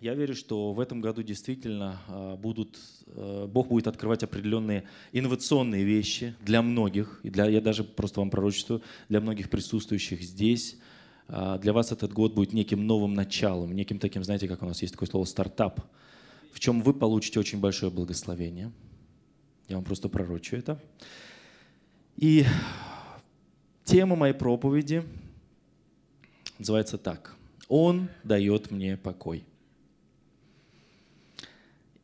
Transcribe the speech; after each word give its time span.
Я 0.00 0.14
верю, 0.14 0.34
что 0.34 0.72
в 0.72 0.80
этом 0.80 1.00
году 1.00 1.22
действительно 1.22 2.00
а, 2.08 2.36
будут, 2.36 2.78
э, 3.06 3.46
Бог 3.48 3.68
будет 3.68 3.86
открывать 3.86 4.22
определенные 4.22 4.84
инновационные 5.12 5.84
вещи 5.84 6.34
для 6.42 6.62
многих, 6.62 7.20
и 7.22 7.30
для, 7.30 7.46
я 7.46 7.60
даже 7.60 7.84
просто 7.84 8.20
вам 8.20 8.28
пророчествую, 8.30 8.82
для 9.08 9.20
многих 9.20 9.48
присутствующих 9.50 10.20
здесь. 10.22 10.76
А, 11.28 11.58
для 11.58 11.72
вас 11.72 11.92
этот 11.92 12.12
год 12.12 12.34
будет 12.34 12.52
неким 12.52 12.86
новым 12.86 13.14
началом, 13.14 13.72
неким 13.72 13.98
таким, 13.98 14.24
знаете, 14.24 14.48
как 14.48 14.62
у 14.62 14.66
нас 14.66 14.82
есть 14.82 14.94
такое 14.94 15.08
слово 15.08 15.24
«стартап», 15.24 15.80
в 16.52 16.60
чем 16.60 16.82
вы 16.82 16.92
получите 16.92 17.38
очень 17.40 17.60
большое 17.60 17.90
благословение. 17.90 18.72
Я 19.68 19.76
вам 19.76 19.84
просто 19.84 20.08
пророчу 20.08 20.56
это. 20.56 20.82
И 22.16 22.44
тема 23.84 24.16
моей 24.16 24.34
проповеди 24.34 25.04
называется 26.58 26.98
так. 26.98 27.36
«Он 27.68 28.08
дает 28.24 28.70
мне 28.70 28.96
покой». 28.96 29.44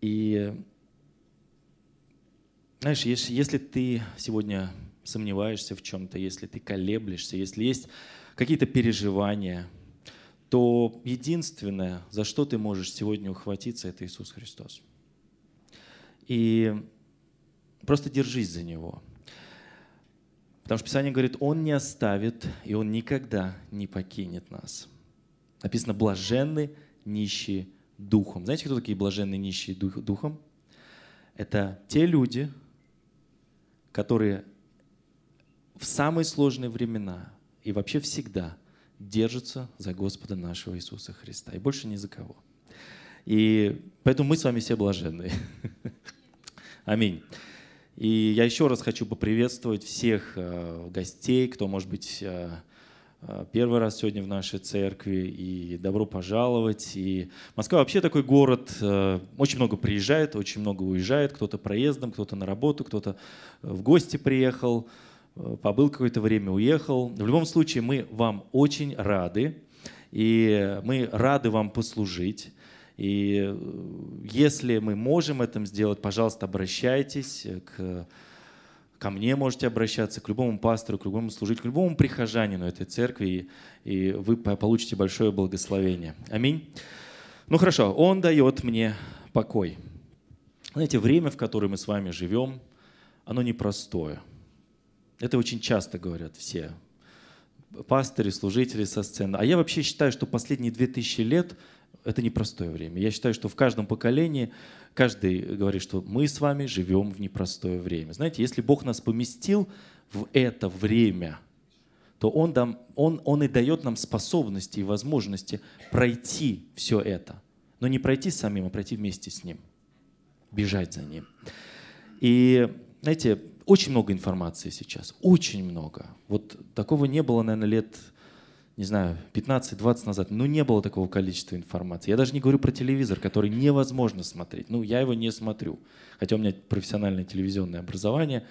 И 0.01 0.55
знаешь, 2.81 3.03
если, 3.03 3.35
если 3.35 3.59
ты 3.59 4.03
сегодня 4.17 4.71
сомневаешься 5.05 5.77
в 5.77 5.83
чем-то, 5.83 6.19
если 6.19 6.47
ты 6.47 6.61
колеблешься, 6.61 7.37
если 7.37 7.65
есть 7.65 7.89
какие-то 8.35 8.67
переживания, 8.67 9.69
то 10.49 11.01
единственное, 11.05 12.03
за 12.11 12.25
что 12.25 12.45
ты 12.45 12.59
можешь 12.59 12.93
сегодня 12.93 13.31
ухватиться, 13.31 13.89
это 13.89 14.05
Иисус 14.05 14.33
Христос. 14.33 14.83
И 16.27 16.75
просто 17.87 18.09
держись 18.09 18.51
за 18.51 18.63
Него. 18.63 19.03
Потому 20.63 20.79
что 20.79 20.87
Писание 20.87 21.13
говорит, 21.13 21.37
Он 21.41 21.65
не 21.65 21.73
оставит, 21.73 22.47
и 22.65 22.75
Он 22.75 22.91
никогда 22.91 23.57
не 23.71 23.87
покинет 23.87 24.51
нас. 24.51 24.89
Написано, 25.63 25.93
блаженны 25.93 26.71
нищие 27.05 27.69
духом. 28.09 28.45
Знаете, 28.45 28.65
кто 28.65 28.77
такие 28.77 28.97
блаженные 28.97 29.39
нищие 29.39 29.77
духом? 29.77 30.41
Это 31.37 31.81
те 31.89 32.07
люди, 32.07 32.51
которые 33.93 34.45
в 35.77 35.85
самые 35.85 36.25
сложные 36.25 36.71
времена 36.71 37.33
и 37.63 37.73
вообще 37.73 38.01
всегда 38.01 38.57
держатся 38.99 39.69
за 39.79 39.95
Господа 39.95 40.37
нашего 40.37 40.77
Иисуса 40.77 41.13
Христа. 41.13 41.53
И 41.53 41.59
больше 41.59 41.87
ни 41.87 41.97
за 41.97 42.09
кого. 42.09 42.37
И 43.25 43.81
поэтому 44.03 44.31
мы 44.31 44.37
с 44.37 44.45
вами 44.45 44.61
все 44.61 44.77
блаженные. 44.77 45.33
Аминь. 46.85 47.23
И 47.97 48.09
я 48.09 48.45
еще 48.45 48.67
раз 48.67 48.83
хочу 48.83 49.05
поприветствовать 49.05 49.85
всех 49.85 50.33
э, 50.37 50.89
гостей, 50.91 51.49
кто, 51.49 51.69
может 51.69 51.89
быть, 51.89 52.19
э, 52.23 52.51
первый 53.53 53.81
раз 53.81 53.99
сегодня 53.99 54.23
в 54.23 54.27
нашей 54.27 54.59
церкви, 54.59 55.27
и 55.27 55.77
добро 55.77 56.07
пожаловать. 56.07 56.93
И 56.95 57.31
Москва 57.55 57.81
вообще 57.81 58.01
такой 58.01 58.23
город, 58.23 58.73
э, 58.81 59.21
очень 59.37 59.59
много 59.59 59.77
приезжает, 59.77 60.37
очень 60.37 60.61
много 60.61 60.83
уезжает, 60.83 61.33
кто-то 61.33 61.59
проездом, 61.59 62.13
кто-то 62.13 62.35
на 62.37 62.47
работу, 62.47 62.85
кто-то 62.85 63.17
э, 63.63 63.69
в 63.69 63.83
гости 63.83 64.17
приехал, 64.17 64.89
побыл 65.63 65.91
какое-то 65.91 66.21
время, 66.21 66.51
уехал. 66.51 67.09
В 67.09 67.27
любом 67.27 67.45
случае, 67.45 67.83
мы 67.83 68.07
вам 68.11 68.45
очень 68.53 68.95
рады, 68.97 69.63
и 70.11 70.81
мы 70.85 71.09
рады 71.13 71.51
вам 71.51 71.71
послужить. 71.71 72.53
И 72.97 73.57
если 74.31 74.79
мы 74.79 74.97
можем 74.97 75.41
это 75.41 75.65
сделать, 75.65 76.03
пожалуйста, 76.03 76.47
обращайтесь 76.47 77.47
к 77.65 78.07
ко 79.01 79.09
мне 79.09 79.35
можете 79.35 79.67
обращаться, 79.67 80.21
к 80.21 80.29
любому 80.29 80.59
пастору, 80.59 80.99
к 80.99 81.07
любому 81.07 81.31
служителю, 81.31 81.63
к 81.63 81.65
любому 81.65 81.97
прихожанину 81.97 82.67
этой 82.67 82.85
церкви, 82.85 83.49
и, 83.85 83.91
и 83.91 84.13
вы 84.13 84.37
получите 84.37 84.95
большое 84.95 85.33
благословение. 85.33 86.15
Аминь. 86.29 86.71
Ну 87.49 87.57
хорошо, 87.57 87.95
Он 87.95 88.21
дает 88.21 88.63
мне 88.63 88.95
покой. 89.33 89.79
Знаете, 90.75 90.99
время, 90.99 91.31
в 91.31 91.39
которое 91.39 91.69
мы 91.69 91.79
с 91.79 91.87
вами 91.87 92.11
живем, 92.11 92.61
оно 93.25 93.41
непростое. 93.41 94.21
Это 95.19 95.39
очень 95.39 95.61
часто 95.61 95.99
говорят 95.99 96.37
все 96.37 96.73
пастыри, 97.89 98.31
служители 98.31 98.85
со 98.85 99.03
сцены. 99.03 99.37
А 99.37 99.45
я 99.45 99.57
вообще 99.57 99.81
считаю, 99.83 100.13
что 100.13 100.27
последние 100.27 100.73
две 100.73 100.87
тысячи 100.87 101.23
лет 101.23 101.57
это 102.05 102.23
непростое 102.23 102.71
время. 102.71 103.01
Я 103.01 103.11
считаю, 103.11 103.35
что 103.35 103.49
в 103.49 103.55
каждом 103.55 103.87
поколении 103.87 104.53
каждый 104.95 105.41
говорит, 105.41 105.83
что 105.83 106.03
мы 106.07 106.27
с 106.27 106.41
вами 106.41 106.67
живем 106.67 107.11
в 107.11 107.21
непростое 107.21 107.79
время. 107.79 108.13
Знаете, 108.13 108.43
если 108.43 108.63
Бог 108.63 108.85
нас 108.85 109.01
поместил 109.01 109.69
в 110.13 110.29
это 110.33 110.69
время, 110.69 111.39
то 112.19 112.31
Он, 112.31 112.53
дам, 112.53 112.79
он, 112.97 113.21
он 113.25 113.43
и 113.43 113.49
дает 113.49 113.85
нам 113.85 113.97
способности 113.97 114.81
и 114.81 114.83
возможности 114.83 115.61
пройти 115.91 116.67
все 116.75 117.01
это. 117.01 117.43
Но 117.81 117.89
не 117.89 117.99
пройти 117.99 118.31
самим, 118.31 118.67
а 118.67 118.71
пройти 118.71 118.97
вместе 118.97 119.31
с 119.31 119.43
Ним, 119.43 119.59
бежать 120.53 120.93
за 120.93 121.03
Ним. 121.03 121.27
И, 122.21 122.69
знаете, 123.01 123.41
очень 123.65 123.93
много 123.93 124.13
информации 124.13 124.69
сейчас, 124.71 125.15
очень 125.23 125.65
много. 125.65 126.07
Вот 126.29 126.59
такого 126.75 127.07
не 127.07 127.23
было, 127.23 127.43
наверное, 127.43 127.69
лет 127.69 127.97
не 128.77 128.85
знаю, 128.85 129.19
15-20 129.35 130.07
назад, 130.07 130.31
ну, 130.31 130.47
не 130.47 130.65
было 130.65 130.81
такого 130.81 131.07
количества 131.07 131.57
информации. 131.57 132.11
Я 132.11 132.17
даже 132.17 132.33
не 132.33 132.41
говорю 132.41 132.59
про 132.59 132.71
телевизор, 132.71 133.19
который 133.21 133.51
невозможно 133.51 134.23
смотреть. 134.23 134.71
Ну, 134.71 134.83
я 134.83 135.01
его 135.01 135.13
не 135.13 135.31
смотрю. 135.31 135.79
Хотя 136.19 136.37
у 136.37 136.39
меня 136.39 136.55
профессиональное 136.69 137.25
телевизионное 137.25 137.81
образование. 137.81 138.47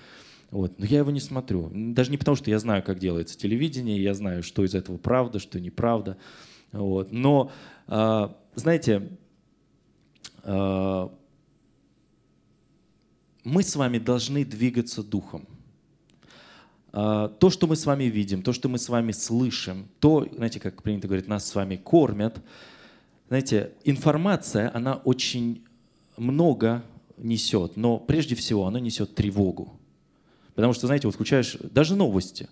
Вот. 0.52 0.78
Но 0.78 0.86
я 0.86 1.00
его 1.00 1.12
не 1.12 1.20
смотрю. 1.20 1.72
Даже 1.74 2.12
не 2.12 2.18
потому, 2.18 2.36
что 2.36 2.50
я 2.50 2.60
знаю, 2.60 2.84
как 2.84 3.00
делается 3.00 3.38
телевидение, 3.38 4.02
я 4.02 4.14
знаю, 4.14 4.44
что 4.44 4.64
из 4.64 4.76
этого 4.76 4.98
правда, 4.98 5.40
что 5.40 5.60
неправда. 5.60 6.18
Вот. 6.72 7.12
Но, 7.12 7.52
э, 7.88 8.30
знаете, 8.56 9.10
э, 10.44 11.10
мы 13.44 13.64
с 13.64 13.76
вами 13.76 13.98
должны 13.98 14.46
двигаться 14.46 15.04
духом. 15.04 15.48
А, 16.92 17.28
то, 17.28 17.50
что 17.50 17.68
мы 17.68 17.76
с 17.76 17.86
вами 17.86 18.06
видим, 18.06 18.42
то, 18.42 18.54
что 18.54 18.70
мы 18.70 18.78
с 18.78 18.90
вами 18.90 19.12
слышим, 19.12 19.88
то, 20.00 20.28
знаете, 20.36 20.60
как 20.60 20.82
принято 20.82 21.08
говорить, 21.08 21.28
нас 21.28 21.48
с 21.48 21.56
вами 21.56 21.76
кормят, 21.76 22.42
знаете, 23.28 23.72
информация, 23.84 24.72
она 24.74 24.96
очень 24.96 25.64
много 26.18 26.84
несет, 27.18 27.78
но 27.78 27.98
прежде 27.98 28.36
всего 28.36 28.66
она 28.66 28.80
несет 28.80 29.14
тревогу. 29.14 29.74
Потому 30.56 30.74
что, 30.74 30.88
знаете, 30.88 31.08
вот 31.08 31.14
включаешь 31.14 31.58
даже 31.62 31.96
новости. 31.96 32.50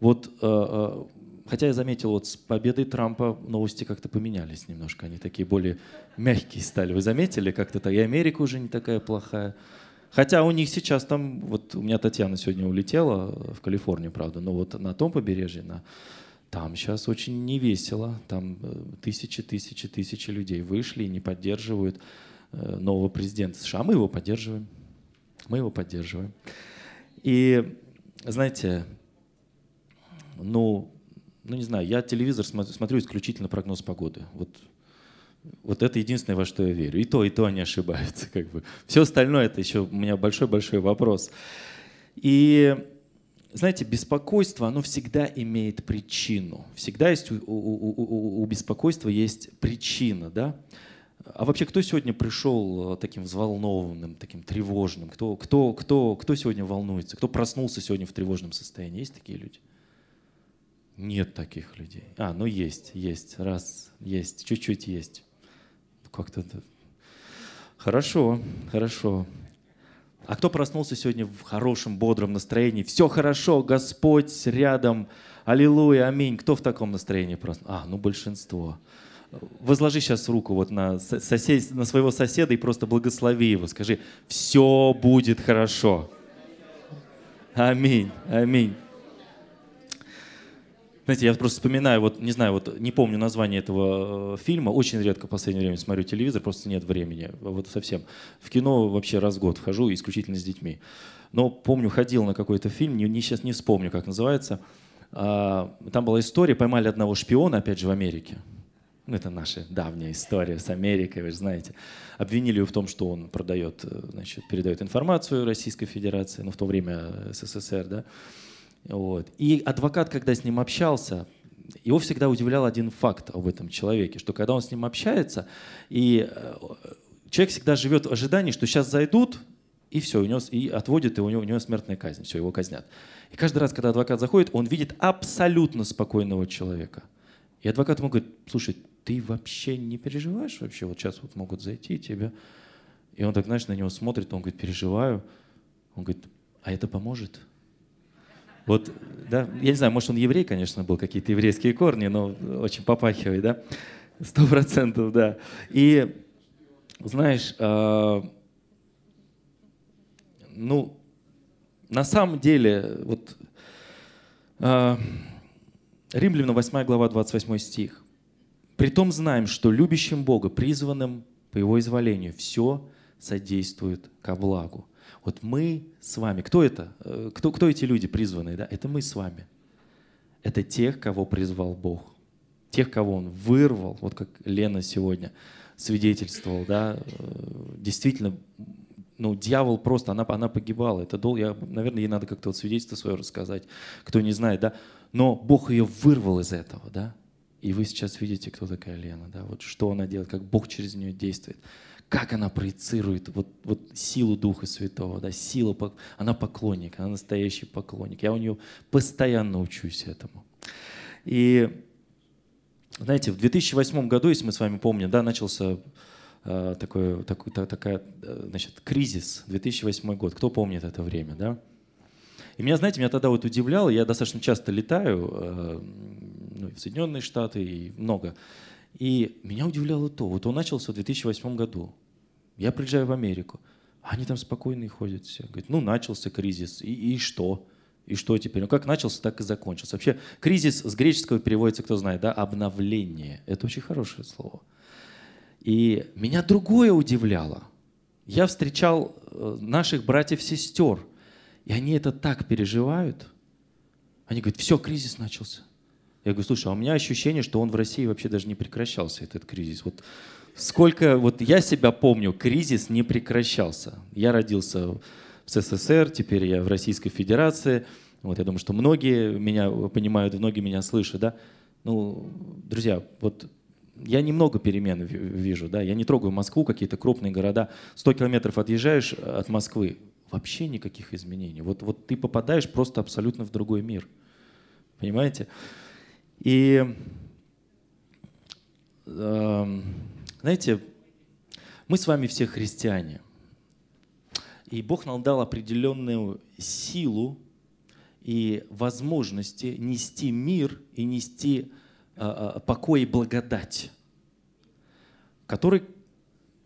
Вот, 0.00 0.26
э, 0.26 0.30
э, 0.42 1.04
хотя 1.46 1.68
я 1.68 1.72
заметил, 1.72 2.10
вот 2.10 2.26
с 2.26 2.36
победой 2.36 2.84
Трампа 2.84 3.38
новости 3.46 3.84
как-то 3.84 4.08
поменялись 4.08 4.68
немножко, 4.68 5.06
они 5.06 5.18
такие 5.18 5.46
более 5.46 5.78
мягкие 6.16 6.62
стали. 6.62 6.92
Вы 6.92 7.00
заметили 7.00 7.50
как-то? 7.50 7.90
И 7.90 7.98
Америка 7.98 8.42
уже 8.42 8.58
не 8.58 8.68
такая 8.68 9.00
плохая. 9.00 9.54
Хотя 10.10 10.42
у 10.42 10.50
них 10.50 10.68
сейчас 10.68 11.04
там, 11.04 11.40
вот 11.40 11.74
у 11.74 11.82
меня 11.82 11.98
Татьяна 11.98 12.36
сегодня 12.36 12.66
улетела 12.66 13.30
в 13.52 13.60
Калифорнию, 13.60 14.10
правда, 14.10 14.40
но 14.40 14.52
вот 14.52 14.78
на 14.80 14.94
том 14.94 15.12
побережье, 15.12 15.62
на, 15.62 15.82
там 16.50 16.76
сейчас 16.76 17.08
очень 17.08 17.44
невесело, 17.44 18.18
там 18.26 18.56
э, 18.62 18.82
тысячи, 19.02 19.42
тысячи, 19.42 19.86
тысячи 19.86 20.30
людей 20.30 20.62
вышли 20.62 21.04
и 21.04 21.08
не 21.08 21.20
поддерживают 21.20 22.00
э, 22.52 22.76
нового 22.76 23.08
президента 23.08 23.58
США. 23.58 23.82
Мы 23.82 23.94
его 23.94 24.08
поддерживаем, 24.08 24.66
мы 25.48 25.58
его 25.58 25.70
поддерживаем. 25.70 26.32
И, 27.22 27.76
знаете, 28.24 28.86
ну, 30.36 30.90
ну 31.44 31.56
не 31.56 31.64
знаю, 31.64 31.86
я 31.86 32.00
телевизор 32.00 32.46
смотрю, 32.46 32.98
исключительно 32.98 33.48
прогноз 33.48 33.82
погоды. 33.82 34.22
Вот 34.32 34.48
вот 35.62 35.82
это 35.82 35.98
единственное, 35.98 36.36
во 36.36 36.44
что 36.44 36.66
я 36.66 36.72
верю. 36.72 37.00
И 37.00 37.04
то, 37.04 37.24
и 37.24 37.30
то 37.30 37.44
они 37.44 37.60
ошибаются. 37.60 38.28
Как 38.32 38.50
бы. 38.50 38.62
Все 38.86 39.02
остальное 39.02 39.46
это 39.46 39.60
еще 39.60 39.80
у 39.80 39.90
меня 39.90 40.16
большой-большой 40.16 40.80
вопрос. 40.80 41.30
И 42.16 42.76
знаете, 43.52 43.84
беспокойство, 43.84 44.68
оно 44.68 44.82
всегда 44.82 45.26
имеет 45.26 45.84
причину. 45.84 46.66
Всегда 46.74 47.10
есть 47.10 47.30
у, 47.30 47.36
у, 47.46 47.94
у, 47.96 48.42
у 48.42 48.46
беспокойства 48.46 49.08
есть 49.08 49.50
причина, 49.58 50.30
да? 50.30 50.56
А 51.24 51.44
вообще, 51.44 51.66
кто 51.66 51.82
сегодня 51.82 52.14
пришел 52.14 52.96
таким 52.96 53.24
взволнованным, 53.24 54.14
таким 54.14 54.42
тревожным? 54.42 55.10
Кто, 55.10 55.36
кто, 55.36 55.72
кто, 55.72 56.16
кто 56.16 56.34
сегодня 56.34 56.64
волнуется? 56.64 57.16
Кто 57.16 57.28
проснулся 57.28 57.80
сегодня 57.80 58.06
в 58.06 58.12
тревожном 58.12 58.52
состоянии? 58.52 59.00
Есть 59.00 59.14
такие 59.14 59.38
люди? 59.38 59.58
Нет 60.96 61.34
таких 61.34 61.78
людей. 61.78 62.04
А, 62.16 62.32
ну 62.32 62.44
есть, 62.44 62.92
есть, 62.94 63.38
раз, 63.38 63.92
есть, 64.00 64.44
чуть-чуть 64.46 64.86
есть 64.86 65.22
как-то... 66.24 66.44
Хорошо, 67.76 68.40
хорошо. 68.70 69.26
А 70.26 70.36
кто 70.36 70.50
проснулся 70.50 70.94
сегодня 70.94 71.24
в 71.24 71.42
хорошем, 71.42 71.96
бодром 71.96 72.32
настроении? 72.32 72.82
Все 72.82 73.08
хорошо, 73.08 73.62
Господь 73.62 74.46
рядом, 74.46 75.08
аллилуйя, 75.44 76.08
аминь. 76.08 76.36
Кто 76.36 76.54
в 76.54 76.60
таком 76.60 76.90
настроении 76.90 77.36
проснулся? 77.36 77.82
А, 77.82 77.86
ну 77.86 77.96
большинство. 77.96 78.78
Возложи 79.60 80.00
сейчас 80.00 80.28
руку 80.28 80.54
вот 80.54 80.70
на, 80.70 80.98
сосед, 80.98 81.70
на 81.70 81.84
своего 81.84 82.10
соседа 82.10 82.52
и 82.52 82.56
просто 82.56 82.86
благослови 82.86 83.50
его. 83.50 83.66
Скажи, 83.66 84.00
все 84.26 84.94
будет 85.00 85.40
хорошо. 85.40 86.10
Аминь, 87.54 88.10
аминь. 88.28 88.74
Знаете, 91.08 91.24
я 91.24 91.32
просто 91.32 91.56
вспоминаю, 91.56 92.02
вот 92.02 92.20
не 92.20 92.32
знаю, 92.32 92.52
вот 92.52 92.78
не 92.78 92.92
помню 92.92 93.16
название 93.16 93.60
этого 93.60 94.34
э, 94.34 94.36
фильма, 94.44 94.68
очень 94.68 95.00
редко 95.00 95.26
в 95.26 95.30
последнее 95.30 95.62
время 95.62 95.78
смотрю 95.78 96.02
телевизор, 96.02 96.42
просто 96.42 96.68
нет 96.68 96.84
времени, 96.84 97.30
вот 97.40 97.66
совсем. 97.66 98.02
В 98.42 98.50
кино 98.50 98.90
вообще 98.90 99.18
раз 99.18 99.36
в 99.36 99.38
год 99.38 99.56
вхожу 99.56 99.90
исключительно 99.90 100.36
с 100.36 100.44
детьми. 100.44 100.80
Но 101.32 101.48
помню, 101.48 101.88
ходил 101.88 102.24
на 102.24 102.34
какой-то 102.34 102.68
фильм, 102.68 102.98
не, 102.98 103.08
не, 103.08 103.22
сейчас 103.22 103.42
не 103.42 103.52
вспомню, 103.52 103.90
как 103.90 104.06
называется. 104.06 104.60
А, 105.10 105.74
там 105.94 106.04
была 106.04 106.20
история, 106.20 106.54
поймали 106.54 106.88
одного 106.88 107.14
шпиона, 107.14 107.56
опять 107.56 107.78
же, 107.78 107.88
в 107.88 107.90
Америке. 107.90 108.36
Ну, 109.06 109.16
это 109.16 109.30
наша 109.30 109.64
давняя 109.70 110.12
история 110.12 110.58
с 110.58 110.68
Америкой, 110.68 111.22
вы 111.22 111.30
же 111.30 111.36
знаете. 111.38 111.74
Обвинили 112.18 112.56
его 112.58 112.66
в 112.66 112.72
том, 112.72 112.86
что 112.86 113.08
он 113.08 113.30
продает, 113.30 113.82
э, 113.82 114.00
значит, 114.12 114.46
передает 114.46 114.82
информацию 114.82 115.46
Российской 115.46 115.86
Федерации, 115.86 116.42
ну, 116.42 116.50
в 116.50 116.58
то 116.58 116.66
время 116.66 117.32
СССР, 117.32 117.86
да. 117.86 118.04
Вот. 118.84 119.28
И 119.38 119.62
адвокат, 119.64 120.08
когда 120.08 120.34
с 120.34 120.44
ним 120.44 120.60
общался, 120.60 121.26
его 121.84 121.98
всегда 121.98 122.28
удивлял 122.28 122.64
один 122.64 122.90
факт 122.90 123.30
об 123.30 123.46
этом 123.46 123.68
человеке, 123.68 124.18
что 124.18 124.32
когда 124.32 124.54
он 124.54 124.62
с 124.62 124.70
ним 124.70 124.84
общается, 124.84 125.48
и 125.90 126.28
э, 126.30 126.54
человек 127.30 127.50
всегда 127.50 127.76
живет 127.76 128.06
в 128.06 128.12
ожидании, 128.12 128.52
что 128.52 128.66
сейчас 128.66 128.90
зайдут, 128.90 129.40
и 129.90 130.00
все, 130.00 130.20
у 130.20 130.24
него, 130.24 130.40
и 130.50 130.68
отводят, 130.68 131.18
и 131.18 131.20
у 131.20 131.28
него, 131.28 131.40
у 131.40 131.44
него 131.44 131.58
смертная 131.58 131.96
казнь, 131.96 132.24
все, 132.24 132.38
его 132.38 132.52
казнят. 132.52 132.86
И 133.32 133.36
каждый 133.36 133.58
раз, 133.58 133.72
когда 133.72 133.90
адвокат 133.90 134.20
заходит, 134.20 134.50
он 134.52 134.66
видит 134.66 134.94
абсолютно 134.98 135.84
спокойного 135.84 136.46
человека. 136.46 137.02
И 137.62 137.68
адвокат 137.68 137.98
ему 137.98 138.08
говорит, 138.08 138.30
слушай, 138.46 138.76
ты 139.04 139.22
вообще 139.22 139.76
не 139.76 139.96
переживаешь 139.96 140.60
вообще? 140.60 140.86
Вот 140.86 140.98
сейчас 140.98 141.22
вот 141.22 141.34
могут 141.36 141.62
зайти 141.62 141.98
тебе. 141.98 142.32
И 143.16 143.24
он 143.24 143.32
так, 143.32 143.46
знаешь, 143.46 143.66
на 143.66 143.72
него 143.72 143.88
смотрит, 143.88 144.32
он 144.32 144.42
говорит, 144.42 144.60
переживаю. 144.60 145.24
Он 145.94 146.04
говорит, 146.04 146.24
а 146.62 146.72
это 146.72 146.86
поможет? 146.86 147.40
Вот, 148.68 148.92
да, 149.30 149.48
я 149.62 149.70
не 149.70 149.76
знаю, 149.76 149.92
может, 149.92 150.10
он 150.10 150.16
еврей, 150.16 150.44
конечно, 150.44 150.84
был, 150.84 150.98
какие-то 150.98 151.32
еврейские 151.32 151.72
корни, 151.72 152.08
но 152.08 152.34
очень 152.60 152.84
попахивает, 152.84 153.40
да, 153.40 153.62
сто 154.20 154.46
процентов, 154.46 155.10
да. 155.10 155.38
И, 155.70 156.14
знаешь, 157.00 157.54
э, 157.58 158.22
ну, 160.54 160.94
на 161.88 162.04
самом 162.04 162.40
деле, 162.40 162.98
вот, 163.04 163.38
э, 164.58 164.96
Римлянам 166.12 166.54
8 166.54 166.84
глава, 166.84 167.08
28 167.08 167.56
стих. 167.56 168.04
«Притом 168.76 169.12
знаем, 169.12 169.46
что 169.46 169.70
любящим 169.70 170.24
Бога, 170.24 170.50
призванным 170.50 171.24
по 171.52 171.56
Его 171.56 171.78
изволению, 171.78 172.34
все 172.34 172.86
содействует 173.18 174.10
ко 174.20 174.36
благу». 174.36 174.86
Вот 175.24 175.42
мы 175.42 175.86
с 176.00 176.16
вами, 176.16 176.42
кто 176.42 176.62
это? 176.62 176.92
Э, 177.00 177.30
кто, 177.34 177.52
кто 177.52 177.68
эти 177.68 177.84
люди 177.84 178.06
призванные? 178.06 178.56
Да? 178.56 178.68
Это 178.70 178.88
мы 178.88 179.02
с 179.02 179.14
вами. 179.14 179.46
Это 180.42 180.62
тех, 180.62 181.00
кого 181.00 181.24
призвал 181.26 181.74
Бог. 181.74 182.14
Тех, 182.70 182.90
кого 182.90 183.16
Он 183.16 183.28
вырвал, 183.30 183.98
вот 184.00 184.14
как 184.14 184.28
Лена 184.44 184.82
сегодня 184.82 185.32
свидетельствовал, 185.76 186.64
да, 186.66 186.98
э, 186.98 187.74
действительно, 187.76 188.36
ну, 189.16 189.34
дьявол 189.34 189.78
просто, 189.78 190.12
она, 190.12 190.24
она 190.28 190.48
погибала. 190.48 191.02
Это 191.02 191.18
дол, 191.18 191.36
я, 191.36 191.56
наверное, 191.60 192.00
ей 192.00 192.08
надо 192.08 192.26
как-то 192.26 192.50
вот 192.50 192.56
свидетельство 192.56 192.96
свое 192.96 193.16
рассказать, 193.16 193.64
кто 194.04 194.20
не 194.20 194.32
знает, 194.32 194.60
да. 194.60 194.74
Но 195.12 195.34
Бог 195.34 195.70
ее 195.70 195.84
вырвал 195.84 196.40
из 196.40 196.52
этого, 196.52 196.90
да. 196.90 197.14
И 197.60 197.72
вы 197.72 197.84
сейчас 197.84 198.20
видите, 198.20 198.50
кто 198.50 198.66
такая 198.66 198.96
Лена, 198.96 199.28
да, 199.32 199.44
вот 199.44 199.62
что 199.62 199.90
она 199.90 200.06
делает, 200.06 200.28
как 200.28 200.44
Бог 200.44 200.68
через 200.68 200.94
нее 200.94 201.12
действует 201.12 201.58
как 202.08 202.32
она 202.32 202.48
проецирует 202.48 203.28
вот, 203.28 203.48
вот 203.64 203.80
силу 203.94 204.36
Духа 204.36 204.66
Святого, 204.66 205.20
да, 205.20 205.30
сила, 205.30 205.76
она 206.16 206.34
поклонник, 206.34 206.98
она 206.98 207.08
настоящий 207.08 207.66
поклонник. 207.66 208.22
Я 208.22 208.32
у 208.32 208.36
нее 208.36 208.56
постоянно 208.90 209.60
учусь 209.60 210.04
этому. 210.06 210.44
И 211.24 211.84
знаете, 212.98 213.30
в 213.30 213.36
2008 213.36 214.08
году, 214.08 214.28
если 214.28 214.44
мы 214.44 214.52
с 214.52 214.60
вами 214.60 214.78
помним, 214.78 215.10
да, 215.10 215.22
начался 215.22 215.78
э, 216.44 216.76
такой, 216.80 217.22
такой, 217.24 217.52
такая, 217.52 218.02
э, 218.22 218.46
значит, 218.48 218.80
кризис, 218.82 219.44
2008 219.46 220.14
год. 220.16 220.34
Кто 220.34 220.50
помнит 220.50 220.84
это 220.84 221.02
время, 221.02 221.34
да? 221.34 221.58
И 222.56 222.62
меня, 222.62 222.76
знаете, 222.76 223.00
меня 223.00 223.08
тогда 223.08 223.28
вот 223.28 223.44
удивляло, 223.44 223.88
я 223.88 224.04
достаточно 224.04 224.40
часто 224.40 224.72
летаю 224.72 225.30
э, 225.30 225.80
ну, 226.56 226.70
в 226.70 226.78
Соединенные 226.78 227.20
Штаты 227.20 227.62
и 227.62 227.92
много. 227.96 228.34
И 228.98 229.40
меня 229.42 229.66
удивляло 229.66 230.08
то, 230.10 230.28
вот 230.28 230.46
он 230.46 230.54
начался 230.54 230.92
в 230.92 230.94
2008 230.94 231.56
году. 231.56 231.94
Я 232.56 232.72
приезжаю 232.72 233.06
в 233.06 233.12
Америку, 233.12 233.60
они 234.02 234.24
там 234.24 234.36
спокойные 234.36 234.88
ходят 234.88 235.24
все. 235.24 235.44
Говорят, 235.44 235.68
ну 235.68 235.80
начался 235.80 236.30
кризис, 236.30 236.82
и, 236.82 237.14
и 237.14 237.18
что? 237.18 237.66
И 238.06 238.14
что 238.14 238.36
теперь? 238.38 238.62
Ну 238.62 238.68
как 238.68 238.86
начался, 238.86 239.22
так 239.22 239.40
и 239.40 239.44
закончился. 239.44 239.96
Вообще 239.96 240.18
кризис 240.40 240.80
с 240.80 240.94
греческого 240.94 241.38
переводится, 241.38 241.82
кто 241.82 241.96
знает, 241.96 242.22
да, 242.22 242.32
обновление. 242.32 243.42
Это 243.46 243.66
очень 243.66 243.82
хорошее 243.82 244.24
слово. 244.24 244.62
И 245.60 246.10
меня 246.14 246.42
другое 246.42 246.92
удивляло. 246.92 247.64
Я 248.26 248.46
встречал 248.46 249.14
э, 249.30 249.58
наших 249.60 250.04
братьев-сестер, 250.04 251.00
и 251.66 251.72
они 251.72 251.92
это 251.92 252.12
так 252.12 252.46
переживают. 252.46 253.26
Они 254.26 254.40
говорят, 254.40 254.58
все, 254.58 254.78
кризис 254.78 255.18
начался. 255.18 255.62
Я 256.24 256.32
говорю, 256.32 256.46
слушай, 256.46 256.68
а 256.68 256.72
у 256.72 256.74
меня 256.74 256.92
ощущение, 256.92 257.42
что 257.42 257.60
он 257.60 257.70
в 257.70 257.76
России 257.76 258.06
вообще 258.06 258.28
даже 258.28 258.48
не 258.48 258.54
прекращался, 258.54 259.24
этот 259.24 259.44
кризис. 259.44 259.84
Вот 259.84 260.02
сколько, 260.54 261.16
вот 261.16 261.40
я 261.40 261.60
себя 261.60 261.92
помню, 261.92 262.32
кризис 262.32 262.90
не 262.90 263.02
прекращался. 263.02 263.98
Я 264.12 264.32
родился 264.32 264.88
в 264.88 265.00
СССР, 265.46 266.10
теперь 266.10 266.44
я 266.44 266.62
в 266.62 266.68
Российской 266.68 267.10
Федерации. 267.10 267.86
Вот 268.22 268.38
я 268.38 268.44
думаю, 268.44 268.58
что 268.58 268.72
многие 268.72 269.38
меня 269.38 269.70
понимают, 269.70 270.34
многие 270.34 270.60
меня 270.60 270.82
слышат, 270.82 271.20
да. 271.20 271.36
Ну, 271.84 272.30
друзья, 272.64 273.02
вот 273.20 273.48
я 274.04 274.20
немного 274.20 274.58
перемен 274.58 275.02
вижу, 275.02 275.68
да, 275.68 275.80
я 275.80 275.94
не 275.94 276.04
трогаю 276.04 276.32
Москву, 276.32 276.64
какие-то 276.64 276.96
крупные 276.96 277.32
города. 277.32 277.70
100 277.94 278.14
километров 278.14 278.58
отъезжаешь 278.58 279.12
от 279.12 279.48
Москвы, 279.48 279.98
вообще 280.30 280.68
никаких 280.68 281.14
изменений. 281.14 281.62
Вот, 281.62 281.82
вот 281.82 282.06
ты 282.06 282.16
попадаешь 282.16 282.68
просто 282.68 283.00
абсолютно 283.00 283.44
в 283.44 283.50
другой 283.50 283.82
мир. 283.82 284.06
Понимаете? 284.98 285.46
И, 286.40 286.94
э, 289.06 289.82
знаете, 290.40 290.80
мы 291.88 291.98
с 291.98 292.06
вами 292.06 292.26
все 292.26 292.46
христиане. 292.46 293.20
И 294.70 294.82
Бог 294.82 295.06
нам 295.06 295.22
дал 295.22 295.40
определенную 295.40 296.40
силу 296.58 297.38
и 298.22 298.64
возможности 298.70 299.76
нести 299.78 300.30
мир 300.30 300.80
и 300.94 301.04
нести 301.04 301.72
э, 302.16 302.60
покой 302.66 303.02
и 303.02 303.06
благодать, 303.06 303.90
который 305.46 305.82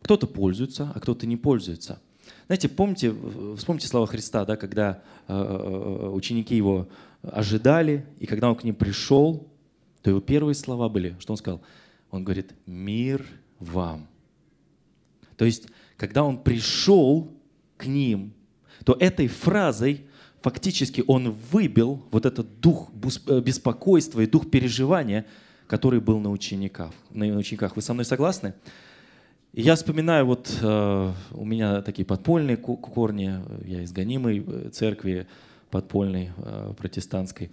кто-то 0.02 0.26
пользуется, 0.26 0.90
а 0.94 1.00
кто-то 1.00 1.26
не 1.26 1.36
пользуется. 1.36 2.02
Знаете, 2.46 2.68
помните, 2.68 3.14
вспомните 3.56 3.86
слова 3.86 4.06
Христа, 4.06 4.44
да, 4.44 4.56
когда 4.56 5.02
э, 5.28 6.10
ученики 6.12 6.56
его 6.56 6.88
ожидали, 7.22 8.04
и 8.18 8.26
когда 8.26 8.50
он 8.50 8.56
к 8.56 8.64
ним 8.64 8.74
пришел, 8.74 9.51
то 10.02 10.10
его 10.10 10.20
первые 10.20 10.54
слова 10.54 10.88
были, 10.88 11.16
что 11.18 11.32
он 11.32 11.36
сказал? 11.36 11.62
Он 12.10 12.24
говорит, 12.24 12.52
мир 12.66 13.26
вам. 13.58 14.08
То 15.36 15.44
есть, 15.44 15.68
когда 15.96 16.24
он 16.24 16.42
пришел 16.42 17.32
к 17.76 17.86
ним, 17.86 18.32
то 18.84 18.96
этой 18.98 19.28
фразой 19.28 20.04
фактически 20.40 21.04
он 21.06 21.30
выбил 21.50 22.02
вот 22.10 22.26
этот 22.26 22.60
дух 22.60 22.90
э, 23.26 23.40
беспокойства 23.40 24.20
и 24.20 24.26
дух 24.26 24.50
переживания, 24.50 25.26
который 25.66 26.00
был 26.00 26.18
на 26.18 26.30
учениках. 26.30 26.92
На 27.10 27.26
учениках. 27.36 27.76
Вы 27.76 27.82
со 27.82 27.94
мной 27.94 28.04
согласны? 28.04 28.54
я 29.52 29.74
вспоминаю, 29.74 30.26
вот 30.26 30.58
э, 30.62 31.12
у 31.32 31.44
меня 31.44 31.82
такие 31.82 32.06
подпольные 32.06 32.56
корни, 32.56 33.34
я 33.66 33.82
из 33.82 33.92
гонимой 33.92 34.44
э, 34.46 34.70
церкви 34.70 35.26
подпольной 35.70 36.30
э, 36.36 36.74
протестантской. 36.76 37.50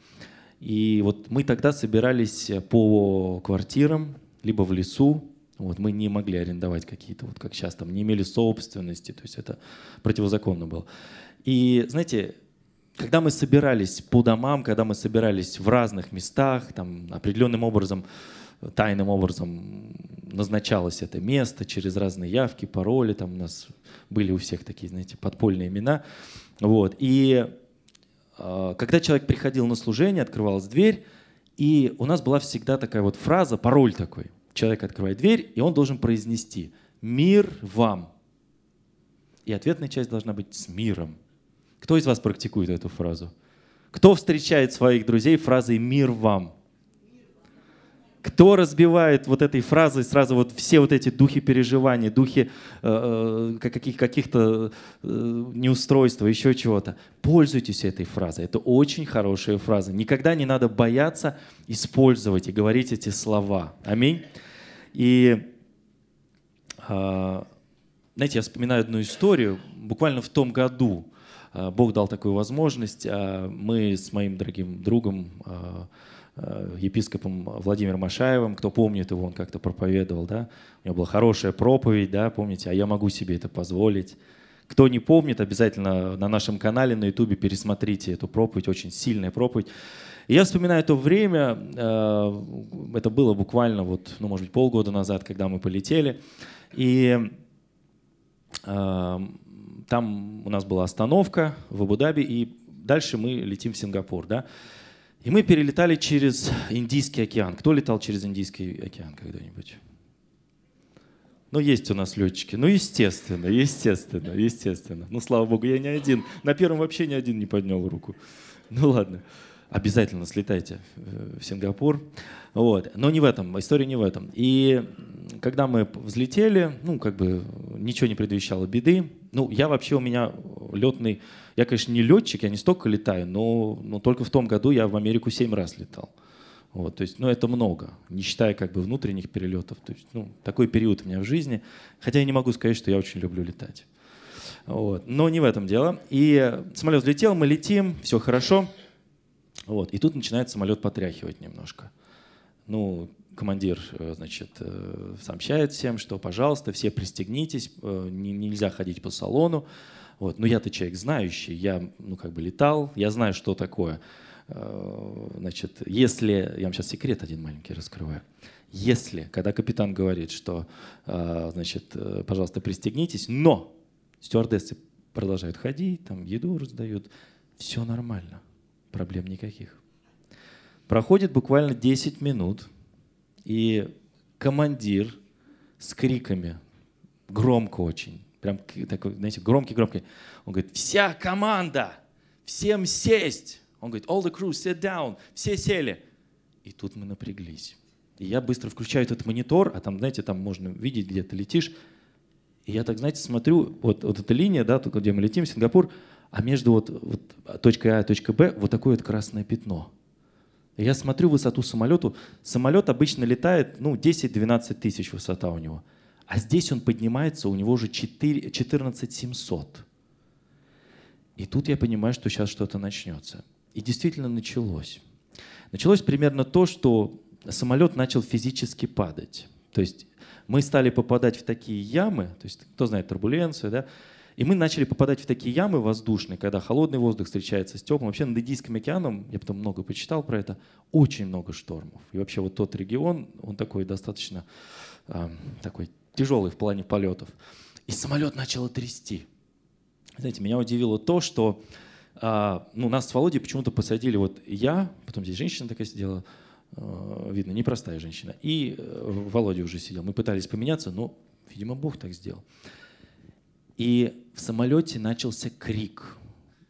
И 0.59 1.01
вот 1.03 1.29
мы 1.29 1.43
тогда 1.43 1.71
собирались 1.71 2.51
по 2.69 3.39
квартирам, 3.39 4.15
либо 4.43 4.63
в 4.63 4.73
лесу. 4.73 5.23
Вот, 5.57 5.77
мы 5.77 5.91
не 5.91 6.07
могли 6.07 6.37
арендовать 6.37 6.85
какие-то, 6.85 7.25
вот 7.25 7.37
как 7.37 7.53
сейчас, 7.53 7.75
там, 7.75 7.93
не 7.93 8.03
имели 8.03 8.23
собственности, 8.23 9.11
то 9.11 9.23
есть 9.23 9.37
это 9.37 9.59
противозаконно 10.03 10.65
было. 10.67 10.85
И 11.43 11.85
знаете, 11.89 12.35
когда 12.95 13.19
мы 13.19 13.29
собирались 13.29 14.01
по 14.01 14.23
домам, 14.23 14.63
когда 14.63 14.85
мы 14.85 14.95
собирались 14.95 15.59
в 15.59 15.67
разных 15.67 16.13
местах, 16.13 16.71
там 16.73 17.09
определенным 17.11 17.63
образом, 17.63 18.05
тайным 18.75 19.09
образом 19.09 19.95
назначалось 20.31 21.01
это 21.01 21.19
место 21.19 21.65
через 21.65 21.95
разные 21.97 22.31
явки, 22.31 22.65
пароли, 22.65 23.13
там 23.13 23.33
у 23.33 23.35
нас 23.35 23.67
были 24.09 24.31
у 24.31 24.37
всех 24.37 24.63
такие, 24.63 24.89
знаете, 24.89 25.17
подпольные 25.17 25.69
имена. 25.69 26.03
Вот. 26.59 26.95
И 26.99 27.47
когда 28.39 28.99
человек 28.99 29.27
приходил 29.27 29.67
на 29.67 29.75
служение, 29.75 30.23
открывалась 30.23 30.67
дверь, 30.67 31.03
и 31.57 31.93
у 31.97 32.05
нас 32.05 32.21
была 32.21 32.39
всегда 32.39 32.77
такая 32.77 33.01
вот 33.01 33.17
фраза, 33.17 33.57
пароль 33.57 33.93
такой. 33.93 34.31
Человек 34.53 34.83
открывает 34.83 35.17
дверь, 35.17 35.51
и 35.55 35.59
он 35.59 35.73
должен 35.73 35.97
произнести 35.97 36.73
«Мир 37.01 37.51
вам». 37.61 38.13
И 39.45 39.51
ответная 39.51 39.89
часть 39.89 40.09
должна 40.09 40.33
быть 40.33 40.53
«С 40.55 40.69
миром». 40.69 41.17
Кто 41.79 41.97
из 41.97 42.05
вас 42.05 42.19
практикует 42.19 42.69
эту 42.69 42.87
фразу? 42.87 43.33
Кто 43.91 44.15
встречает 44.15 44.71
своих 44.73 45.05
друзей 45.05 45.37
фразой 45.37 45.77
«Мир 45.79 46.11
вам»? 46.11 46.53
Кто 48.21 48.57
разбивает 48.57 49.27
вот 49.27 49.41
этой 49.41 49.61
фразой 49.61 50.03
сразу 50.03 50.35
вот 50.35 50.51
все 50.51 50.81
вот 50.81 50.91
эти 50.91 51.09
духи 51.09 51.39
переживаний, 51.39 52.09
духи 52.09 52.49
э, 52.81 53.55
э 53.55 53.57
каких, 53.59 53.95
каких-то 53.95 54.71
э, 55.03 55.07
неустройства, 55.53 56.27
еще 56.27 56.53
чего-то? 56.53 56.97
Пользуйтесь 57.21 57.85
этой 57.85 58.05
фразой. 58.05 58.45
Это 58.45 58.59
очень 58.59 59.05
хорошая 59.05 59.57
фраза. 59.57 59.93
Никогда 59.93 60.35
не 60.35 60.45
надо 60.45 60.67
бояться 60.67 61.37
использовать 61.67 62.49
и 62.49 62.51
говорить 62.51 62.91
эти 62.91 63.09
слова. 63.09 63.73
Аминь. 63.85 64.23
И 64.93 65.41
э, 66.89 67.43
знаете, 68.15 68.37
я 68.37 68.41
вспоминаю 68.41 68.81
одну 68.81 68.99
историю. 68.99 69.59
Буквально 69.77 70.21
в 70.21 70.27
том 70.27 70.51
году 70.51 71.05
э, 71.53 71.71
Бог 71.71 71.93
дал 71.93 72.09
такую 72.09 72.33
возможность. 72.33 73.05
Э, 73.05 73.47
мы 73.47 73.93
с 73.93 74.11
моим 74.11 74.35
дорогим 74.35 74.83
другом 74.83 75.29
епископом 76.77 77.43
Владимиром 77.43 78.01
Машаевым, 78.01 78.55
кто 78.55 78.71
помнит 78.71 79.11
его, 79.11 79.25
он 79.25 79.33
как-то 79.33 79.59
проповедовал, 79.59 80.25
да, 80.25 80.49
у 80.83 80.87
него 80.87 80.95
была 80.95 81.05
хорошая 81.05 81.51
проповедь, 81.51 82.11
да, 82.11 82.29
помните, 82.29 82.69
а 82.69 82.73
я 82.73 82.85
могу 82.85 83.09
себе 83.09 83.35
это 83.35 83.49
позволить. 83.49 84.17
Кто 84.67 84.87
не 84.87 84.99
помнит, 84.99 85.41
обязательно 85.41 86.15
на 86.15 86.27
нашем 86.27 86.59
канале 86.59 86.95
на 86.95 87.05
ютубе 87.05 87.35
пересмотрите 87.35 88.13
эту 88.13 88.27
проповедь, 88.27 88.67
очень 88.67 88.91
сильная 88.91 89.31
проповедь. 89.31 89.67
И 90.27 90.35
я 90.35 90.43
вспоминаю 90.43 90.83
то 90.83 90.95
время, 90.95 91.57
э, 91.75 92.43
это 92.93 93.09
было 93.09 93.33
буквально 93.33 93.83
вот, 93.83 94.15
ну, 94.19 94.27
может 94.27 94.45
быть, 94.45 94.53
полгода 94.53 94.91
назад, 94.91 95.23
когда 95.23 95.47
мы 95.47 95.59
полетели, 95.59 96.21
и 96.75 97.31
э, 98.63 99.19
там 99.89 100.45
у 100.45 100.49
нас 100.51 100.65
была 100.65 100.83
остановка 100.83 101.55
в 101.71 101.81
Абу-Даби, 101.81 102.21
и 102.21 102.55
дальше 102.67 103.17
мы 103.17 103.31
летим 103.31 103.73
в 103.73 103.77
Сингапур, 103.77 104.27
да. 104.27 104.45
И 105.23 105.29
мы 105.29 105.43
перелетали 105.43 105.95
через 105.95 106.51
Индийский 106.69 107.23
океан. 107.23 107.55
Кто 107.55 107.73
летал 107.73 107.99
через 107.99 108.23
Индийский 108.23 108.79
океан 108.81 109.13
когда-нибудь? 109.15 109.75
Ну, 111.51 111.59
есть 111.59 111.89
у 111.91 111.93
нас 111.93 112.15
летчики. 112.15 112.55
Ну, 112.55 112.67
естественно, 112.67 113.47
естественно, 113.47 114.31
естественно. 114.31 115.07
Ну, 115.09 115.19
слава 115.19 115.45
богу, 115.45 115.65
я 115.65 115.79
не 115.79 115.87
один. 115.87 116.23
На 116.43 116.53
первом 116.53 116.79
вообще 116.79 117.05
ни 117.07 117.15
один 117.15 117.37
не 117.39 117.45
поднял 117.45 117.87
руку. 117.89 118.15
Ну, 118.69 118.91
ладно. 118.91 119.21
Обязательно 119.69 120.25
слетайте 120.25 120.79
в 120.95 121.43
Сингапур. 121.43 122.01
Вот. 122.53 122.91
Но 122.95 123.11
не 123.11 123.19
в 123.19 123.23
этом, 123.23 123.57
история 123.59 123.85
не 123.85 123.95
в 123.95 124.01
этом. 124.01 124.31
И 124.33 124.83
когда 125.41 125.67
мы 125.67 125.87
взлетели, 125.93 126.79
ну, 126.83 126.97
как 126.97 127.15
бы 127.15 127.43
ничего 127.75 128.07
не 128.07 128.15
предвещало 128.15 128.65
беды. 128.65 129.09
Ну, 129.31 129.49
я 129.51 129.67
вообще, 129.67 129.95
у 129.95 129.99
меня 129.99 130.31
летный 130.73 131.21
я, 131.59 131.65
конечно, 131.65 131.91
не 131.91 132.01
летчик, 132.01 132.43
я 132.43 132.49
не 132.49 132.55
столько 132.55 132.87
летаю, 132.87 133.27
но, 133.27 133.77
но 133.83 133.99
только 133.99 134.23
в 134.23 134.29
том 134.29 134.47
году 134.47 134.71
я 134.71 134.87
в 134.87 134.95
Америку 134.95 135.29
семь 135.29 135.53
раз 135.53 135.77
летал. 135.77 136.09
Вот, 136.71 136.95
то 136.95 137.01
есть, 137.01 137.19
ну, 137.19 137.27
это 137.27 137.49
много, 137.49 137.89
не 138.07 138.21
считая 138.21 138.53
как 138.53 138.71
бы 138.71 138.81
внутренних 138.81 139.29
перелетов. 139.29 139.77
То 139.85 139.91
есть, 139.91 140.07
ну, 140.13 140.29
такой 140.45 140.67
период 140.67 141.01
у 141.03 141.09
меня 141.09 141.19
в 141.19 141.25
жизни. 141.25 141.61
Хотя 141.99 142.19
я 142.19 142.25
не 142.25 142.31
могу 142.31 142.53
сказать, 142.53 142.77
что 142.77 142.91
я 142.91 142.97
очень 142.97 143.19
люблю 143.19 143.43
летать. 143.43 143.85
Вот. 144.67 145.05
Но 145.05 145.27
не 145.27 145.41
в 145.41 145.43
этом 145.43 145.67
дело. 145.67 145.99
И 146.09 146.61
самолет 146.75 147.01
взлетел, 147.01 147.35
мы 147.35 147.45
летим, 147.45 147.97
все 148.03 148.19
хорошо. 148.19 148.65
Вот. 149.65 149.93
И 149.93 149.97
тут 149.97 150.15
начинает 150.15 150.49
самолет 150.49 150.79
потряхивать 150.79 151.41
немножко. 151.41 151.91
Ну, 152.67 153.09
командир, 153.35 153.81
э, 153.99 154.13
значит, 154.15 154.51
э, 154.61 155.15
сообщает 155.21 155.73
всем, 155.73 155.97
что, 155.97 156.17
пожалуйста, 156.19 156.71
все 156.71 156.89
пристегнитесь, 156.89 157.69
э, 157.81 158.07
нельзя 158.09 158.69
ходить 158.69 159.01
по 159.01 159.09
салону. 159.09 159.65
Вот. 160.19 160.37
Но 160.37 160.45
я-то 160.45 160.69
человек 160.69 160.97
знающий, 160.97 161.53
я 161.53 161.89
ну, 161.97 162.15
как 162.15 162.33
бы 162.33 162.41
летал, 162.41 162.91
я 162.95 163.09
знаю, 163.09 163.33
что 163.33 163.55
такое. 163.55 163.99
Э, 164.49 165.29
значит, 165.37 165.81
если, 165.85 166.53
я 166.57 166.63
вам 166.65 166.73
сейчас 166.73 166.87
секрет 166.87 167.23
один 167.23 167.41
маленький 167.41 167.73
раскрываю. 167.73 168.21
Если, 168.71 169.23
когда 169.31 169.51
капитан 169.51 169.93
говорит, 169.93 170.31
что, 170.31 170.67
э, 171.05 171.49
значит, 171.53 171.95
э, 171.95 172.23
пожалуйста, 172.27 172.61
пристегнитесь, 172.61 173.27
но 173.27 173.75
стюардессы 174.19 174.77
продолжают 175.13 175.57
ходить, 175.57 176.03
там 176.05 176.23
еду 176.23 176.57
раздают, 176.57 177.09
все 177.57 177.83
нормально, 177.83 178.41
проблем 178.91 179.25
никаких. 179.27 179.75
Проходит 180.87 181.31
буквально 181.31 181.73
10 181.73 182.21
минут, 182.21 182.67
и 183.43 183.95
командир 184.37 185.15
с 185.77 185.93
криками, 185.93 186.59
громко 187.27 187.81
очень, 187.81 188.21
Прям 188.41 188.59
такой, 188.87 189.15
знаете, 189.15 189.41
громкий-громкий. 189.41 190.03
Он 190.45 190.53
говорит, 190.53 190.71
вся 190.73 191.13
команда, 191.13 191.93
всем 192.45 192.85
сесть. 192.85 193.61
Он 193.81 193.89
говорит, 193.89 194.07
all 194.07 194.21
the 194.21 194.31
crew, 194.31 194.49
sit 194.49 194.79
down. 194.79 195.17
Все 195.33 195.57
сели. 195.57 196.03
И 196.63 196.71
тут 196.71 196.95
мы 196.95 197.05
напряглись. 197.05 197.77
И 198.17 198.25
я 198.25 198.41
быстро 198.41 198.69
включаю 198.69 199.05
этот 199.05 199.25
монитор, 199.25 199.71
а 199.73 199.79
там, 199.79 199.97
знаете, 199.97 200.21
там 200.21 200.39
можно 200.39 200.69
видеть, 200.69 201.07
где 201.07 201.23
ты 201.23 201.35
летишь. 201.35 201.71
И 202.65 202.71
я 202.71 202.83
так, 202.83 202.99
знаете, 202.99 203.21
смотрю, 203.21 203.77
вот, 203.81 204.03
вот 204.03 204.19
эта 204.19 204.33
линия, 204.33 204.63
да, 204.63 204.79
где 204.79 205.11
мы 205.11 205.21
летим, 205.21 205.45
Сингапур, 205.45 205.89
а 206.31 206.41
между 206.41 206.73
вот, 206.73 206.89
вот 206.89 207.61
точкой 207.61 207.87
А 207.97 208.01
и 208.01 208.03
точкой 208.03 208.35
Б 208.35 208.53
вот 208.57 208.69
такое 208.69 208.95
вот 208.95 209.03
красное 209.03 209.43
пятно. 209.43 209.91
И 210.77 210.83
я 210.83 210.93
смотрю 210.93 211.29
высоту 211.29 211.61
самолету. 211.61 212.15
Самолет 212.43 212.89
обычно 212.89 213.23
летает, 213.23 213.79
ну, 213.79 213.95
10-12 213.95 214.75
тысяч 214.75 215.11
высота 215.11 215.49
у 215.49 215.57
него. 215.57 215.83
А 216.29 216.37
здесь 216.37 216.71
он 216.71 216.79
поднимается, 216.79 217.49
у 217.49 217.55
него 217.55 217.71
уже 217.71 217.87
4, 217.87 218.51
14 218.51 219.11
700. 219.11 219.83
И 221.37 221.47
тут 221.47 221.67
я 221.67 221.75
понимаю, 221.75 222.13
что 222.13 222.29
сейчас 222.29 222.49
что-то 222.49 222.77
начнется. 222.77 223.43
И 223.73 223.81
действительно 223.81 224.29
началось. 224.29 225.01
Началось 225.71 226.03
примерно 226.03 226.43
то, 226.43 226.67
что 226.67 227.19
самолет 227.49 227.95
начал 227.95 228.21
физически 228.21 228.85
падать. 228.85 229.47
То 229.71 229.81
есть 229.81 230.05
мы 230.45 230.61
стали 230.61 230.91
попадать 230.91 231.35
в 231.35 231.43
такие 231.43 231.81
ямы, 231.81 232.25
то 232.39 232.45
есть 232.45 232.59
кто 232.75 232.85
знает 232.85 233.07
турбуленцию, 233.07 233.71
да, 233.71 233.87
и 234.35 234.43
мы 234.43 234.53
начали 234.53 234.83
попадать 234.83 235.19
в 235.19 235.25
такие 235.25 235.53
ямы 235.55 235.81
воздушные, 235.81 236.37
когда 236.37 236.59
холодный 236.59 236.99
воздух 236.99 237.25
встречается 237.25 237.79
с 237.79 237.81
теплым. 237.81 238.05
Вообще 238.05 238.25
над 238.25 238.37
Индийским 238.37 238.75
океаном, 238.75 239.25
я 239.31 239.39
потом 239.39 239.57
много 239.57 239.81
почитал 239.81 240.21
про 240.21 240.39
это, 240.39 240.59
очень 240.91 241.25
много 241.25 241.53
штормов. 241.53 242.01
И 242.11 242.19
вообще 242.19 242.39
вот 242.39 242.53
тот 242.53 242.75
регион, 242.75 243.29
он 243.41 243.55
такой 243.55 243.83
достаточно 243.83 244.45
э, 245.07 245.29
такой 245.63 245.89
тяжелый 246.19 246.51
в 246.51 246.57
плане 246.57 246.83
полетов. 246.83 247.29
И 247.87 247.93
самолет 247.93 248.35
начал 248.35 248.67
трясти. 248.67 249.25
Знаете, 250.17 250.41
меня 250.41 250.57
удивило 250.57 250.99
то, 250.99 251.21
что 251.21 251.63
а, 252.15 252.67
ну, 252.73 252.89
нас 252.89 253.07
с 253.07 253.13
Володей 253.13 253.39
почему-то 253.39 253.71
посадили, 253.71 254.17
вот 254.17 254.41
я, 254.45 254.91
потом 255.05 255.23
здесь 255.23 255.37
женщина 255.37 255.69
такая 255.69 255.87
сидела, 255.87 256.25
а, 256.75 257.31
видно, 257.31 257.53
непростая 257.53 257.99
женщина, 257.99 258.35
и 258.41 258.75
э, 258.77 259.27
Володя 259.31 259.63
уже 259.63 259.79
сидел. 259.79 260.03
Мы 260.03 260.11
пытались 260.11 260.45
поменяться, 260.47 260.91
но, 260.91 261.17
видимо, 261.49 261.75
Бог 261.75 261.95
так 261.97 262.11
сделал. 262.11 262.43
И 263.77 264.25
в 264.35 264.41
самолете 264.41 264.99
начался 264.99 265.49
крик, 265.49 266.17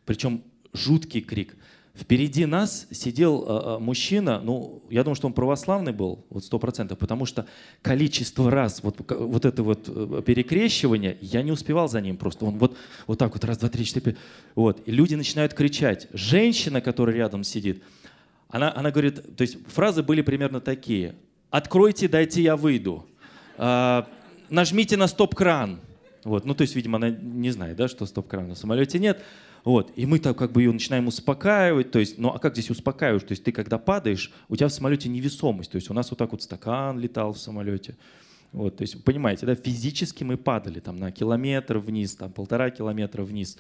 причем 0.05 0.43
жуткий 0.73 1.21
крик. 1.21 1.57
Впереди 1.99 2.45
нас 2.45 2.87
сидел 2.91 3.45
э, 3.45 3.79
мужчина, 3.79 4.39
ну, 4.39 4.81
я 4.89 5.03
думаю, 5.03 5.15
что 5.15 5.27
он 5.27 5.33
православный 5.33 5.91
был, 5.91 6.25
вот 6.29 6.45
сто 6.45 6.57
процентов, 6.57 6.97
потому 6.97 7.25
что 7.25 7.45
количество 7.81 8.49
раз 8.49 8.81
вот, 8.83 8.95
вот 9.09 9.43
это 9.43 9.63
вот 9.63 9.89
э, 9.89 10.21
перекрещивание, 10.25 11.17
я 11.19 11.41
не 11.41 11.51
успевал 11.51 11.89
за 11.89 11.99
ним 11.99 12.15
просто. 12.15 12.45
Он 12.45 12.57
вот, 12.57 12.77
вот 13.05 13.19
так 13.19 13.33
вот, 13.33 13.43
раз, 13.43 13.57
два, 13.57 13.67
три, 13.67 13.83
четыре. 13.83 14.15
Вот. 14.55 14.81
И 14.87 14.91
люди 14.91 15.15
начинают 15.15 15.53
кричать. 15.53 16.07
Женщина, 16.13 16.79
которая 16.79 17.17
рядом 17.17 17.43
сидит, 17.43 17.83
она, 18.47 18.73
она 18.73 18.91
говорит, 18.91 19.35
то 19.35 19.41
есть 19.41 19.57
фразы 19.67 20.01
были 20.01 20.21
примерно 20.21 20.61
такие. 20.61 21.15
«Откройте, 21.49 22.07
дайте 22.07 22.41
я 22.41 22.55
выйду». 22.55 23.05
А, 23.57 24.07
«Нажмите 24.49 24.95
на 24.95 25.07
стоп-кран». 25.07 25.81
Вот. 26.23 26.45
Ну, 26.45 26.55
то 26.55 26.61
есть, 26.61 26.75
видимо, 26.75 26.97
она 26.97 27.09
не 27.09 27.51
знает, 27.51 27.75
да, 27.75 27.87
что 27.89 28.05
стоп-крана 28.05 28.55
в 28.55 28.57
самолете 28.57 28.99
нет. 28.99 29.21
Вот. 29.63 29.91
И 29.95 30.05
мы 30.05 30.19
так 30.19 30.37
как 30.37 30.51
бы 30.51 30.61
ее 30.61 30.71
начинаем 30.71 31.07
успокаивать. 31.07 31.91
То 31.91 31.99
есть, 31.99 32.17
ну 32.17 32.29
а 32.29 32.39
как 32.39 32.53
здесь 32.53 32.69
успокаиваешь? 32.69 33.23
То 33.23 33.31
есть 33.31 33.43
ты 33.43 33.51
когда 33.51 33.77
падаешь, 33.77 34.31
у 34.47 34.55
тебя 34.55 34.67
в 34.67 34.73
самолете 34.73 35.09
невесомость. 35.09 35.71
То 35.71 35.75
есть 35.75 35.89
у 35.89 35.93
нас 35.93 36.09
вот 36.09 36.17
так 36.17 36.31
вот 36.31 36.41
стакан 36.41 36.99
летал 36.99 37.33
в 37.33 37.39
самолете. 37.39 37.97
Вот, 38.51 38.77
то 38.77 38.81
есть, 38.81 39.03
понимаете, 39.03 39.45
да, 39.45 39.53
физически 39.53 40.23
мы 40.23 40.35
падали 40.35 40.79
там 40.79 40.95
на 40.95 41.11
километр 41.11 41.77
вниз, 41.77 42.15
там 42.15 42.31
полтора 42.31 42.71
километра 42.71 43.23
вниз. 43.23 43.57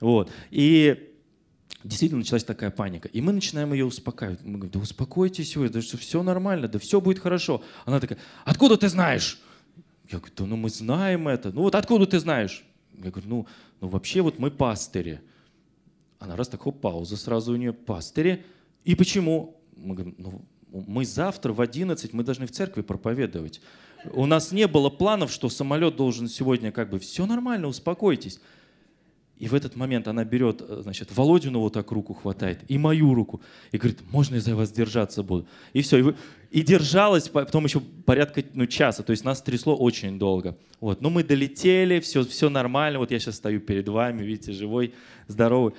Вот. 0.00 0.30
И 0.50 1.10
действительно 1.84 2.20
началась 2.20 2.44
такая 2.44 2.70
паника. 2.70 3.08
И 3.08 3.20
мы 3.20 3.32
начинаем 3.32 3.72
ее 3.72 3.84
успокаивать. 3.84 4.42
Мы 4.42 4.52
говорим, 4.52 4.70
да 4.70 4.80
успокойтесь 4.80 5.56
вы, 5.56 5.68
да 5.68 5.80
все 5.80 6.22
нормально, 6.22 6.68
да 6.68 6.78
все 6.78 7.00
будет 7.00 7.18
хорошо. 7.18 7.62
Она 7.84 8.00
такая, 8.00 8.18
откуда 8.44 8.76
ты 8.76 8.88
знаешь? 8.88 9.38
Я 10.10 10.18
говорю, 10.18 10.34
да 10.36 10.46
ну 10.46 10.56
мы 10.56 10.70
знаем 10.70 11.28
это. 11.28 11.52
Ну 11.52 11.62
вот 11.62 11.74
откуда 11.74 12.06
ты 12.06 12.18
знаешь? 12.18 12.64
Я 12.98 13.10
говорю, 13.10 13.28
ну, 13.28 13.46
ну 13.80 13.88
вообще 13.88 14.22
вот 14.22 14.38
мы 14.38 14.50
пастыри. 14.50 15.20
Она 16.20 16.36
раз 16.36 16.48
так, 16.48 16.62
хоп, 16.62 16.80
пауза 16.80 17.16
сразу 17.16 17.52
у 17.52 17.56
нее, 17.56 17.72
пастыри. 17.72 18.44
И 18.84 18.94
почему? 18.94 19.60
Мы 19.76 19.94
говорим, 19.94 20.14
ну, 20.18 20.42
мы 20.70 21.04
завтра 21.04 21.52
в 21.52 21.60
11 21.60 22.12
мы 22.12 22.22
должны 22.22 22.46
в 22.46 22.52
церкви 22.52 22.82
проповедовать. 22.82 23.60
У 24.12 24.26
нас 24.26 24.52
не 24.52 24.68
было 24.68 24.90
планов, 24.90 25.32
что 25.32 25.48
самолет 25.48 25.96
должен 25.96 26.28
сегодня 26.28 26.72
как 26.72 26.90
бы, 26.90 26.98
все 26.98 27.26
нормально, 27.26 27.66
успокойтесь. 27.66 28.40
И 29.38 29.48
в 29.48 29.54
этот 29.54 29.74
момент 29.74 30.06
она 30.06 30.22
берет, 30.22 30.60
э, 30.60 30.80
значит, 30.82 31.16
Володину 31.16 31.60
вот 31.60 31.72
так 31.72 31.90
руку 31.92 32.12
хватает, 32.12 32.60
и 32.68 32.76
мою 32.76 33.14
руку, 33.14 33.40
и 33.72 33.78
говорит, 33.78 34.00
можно 34.10 34.34
я 34.34 34.42
за 34.42 34.54
вас 34.54 34.70
держаться 34.70 35.22
буду? 35.22 35.46
И 35.72 35.80
все, 35.80 35.96
и, 35.96 36.02
вы, 36.02 36.14
и 36.50 36.60
держалась 36.60 37.30
потом 37.30 37.64
еще 37.64 37.80
порядка 37.80 38.44
ну, 38.52 38.66
часа, 38.66 39.02
то 39.02 39.12
есть 39.12 39.24
нас 39.24 39.40
трясло 39.40 39.74
очень 39.74 40.18
долго. 40.18 40.58
Вот. 40.78 41.00
Но 41.00 41.08
мы 41.08 41.24
долетели, 41.24 42.00
все, 42.00 42.22
все 42.22 42.50
нормально, 42.50 42.98
вот 42.98 43.10
я 43.10 43.18
сейчас 43.18 43.36
стою 43.36 43.60
перед 43.60 43.88
вами, 43.88 44.22
видите, 44.22 44.52
живой, 44.52 44.92
здоровый. 45.26 45.72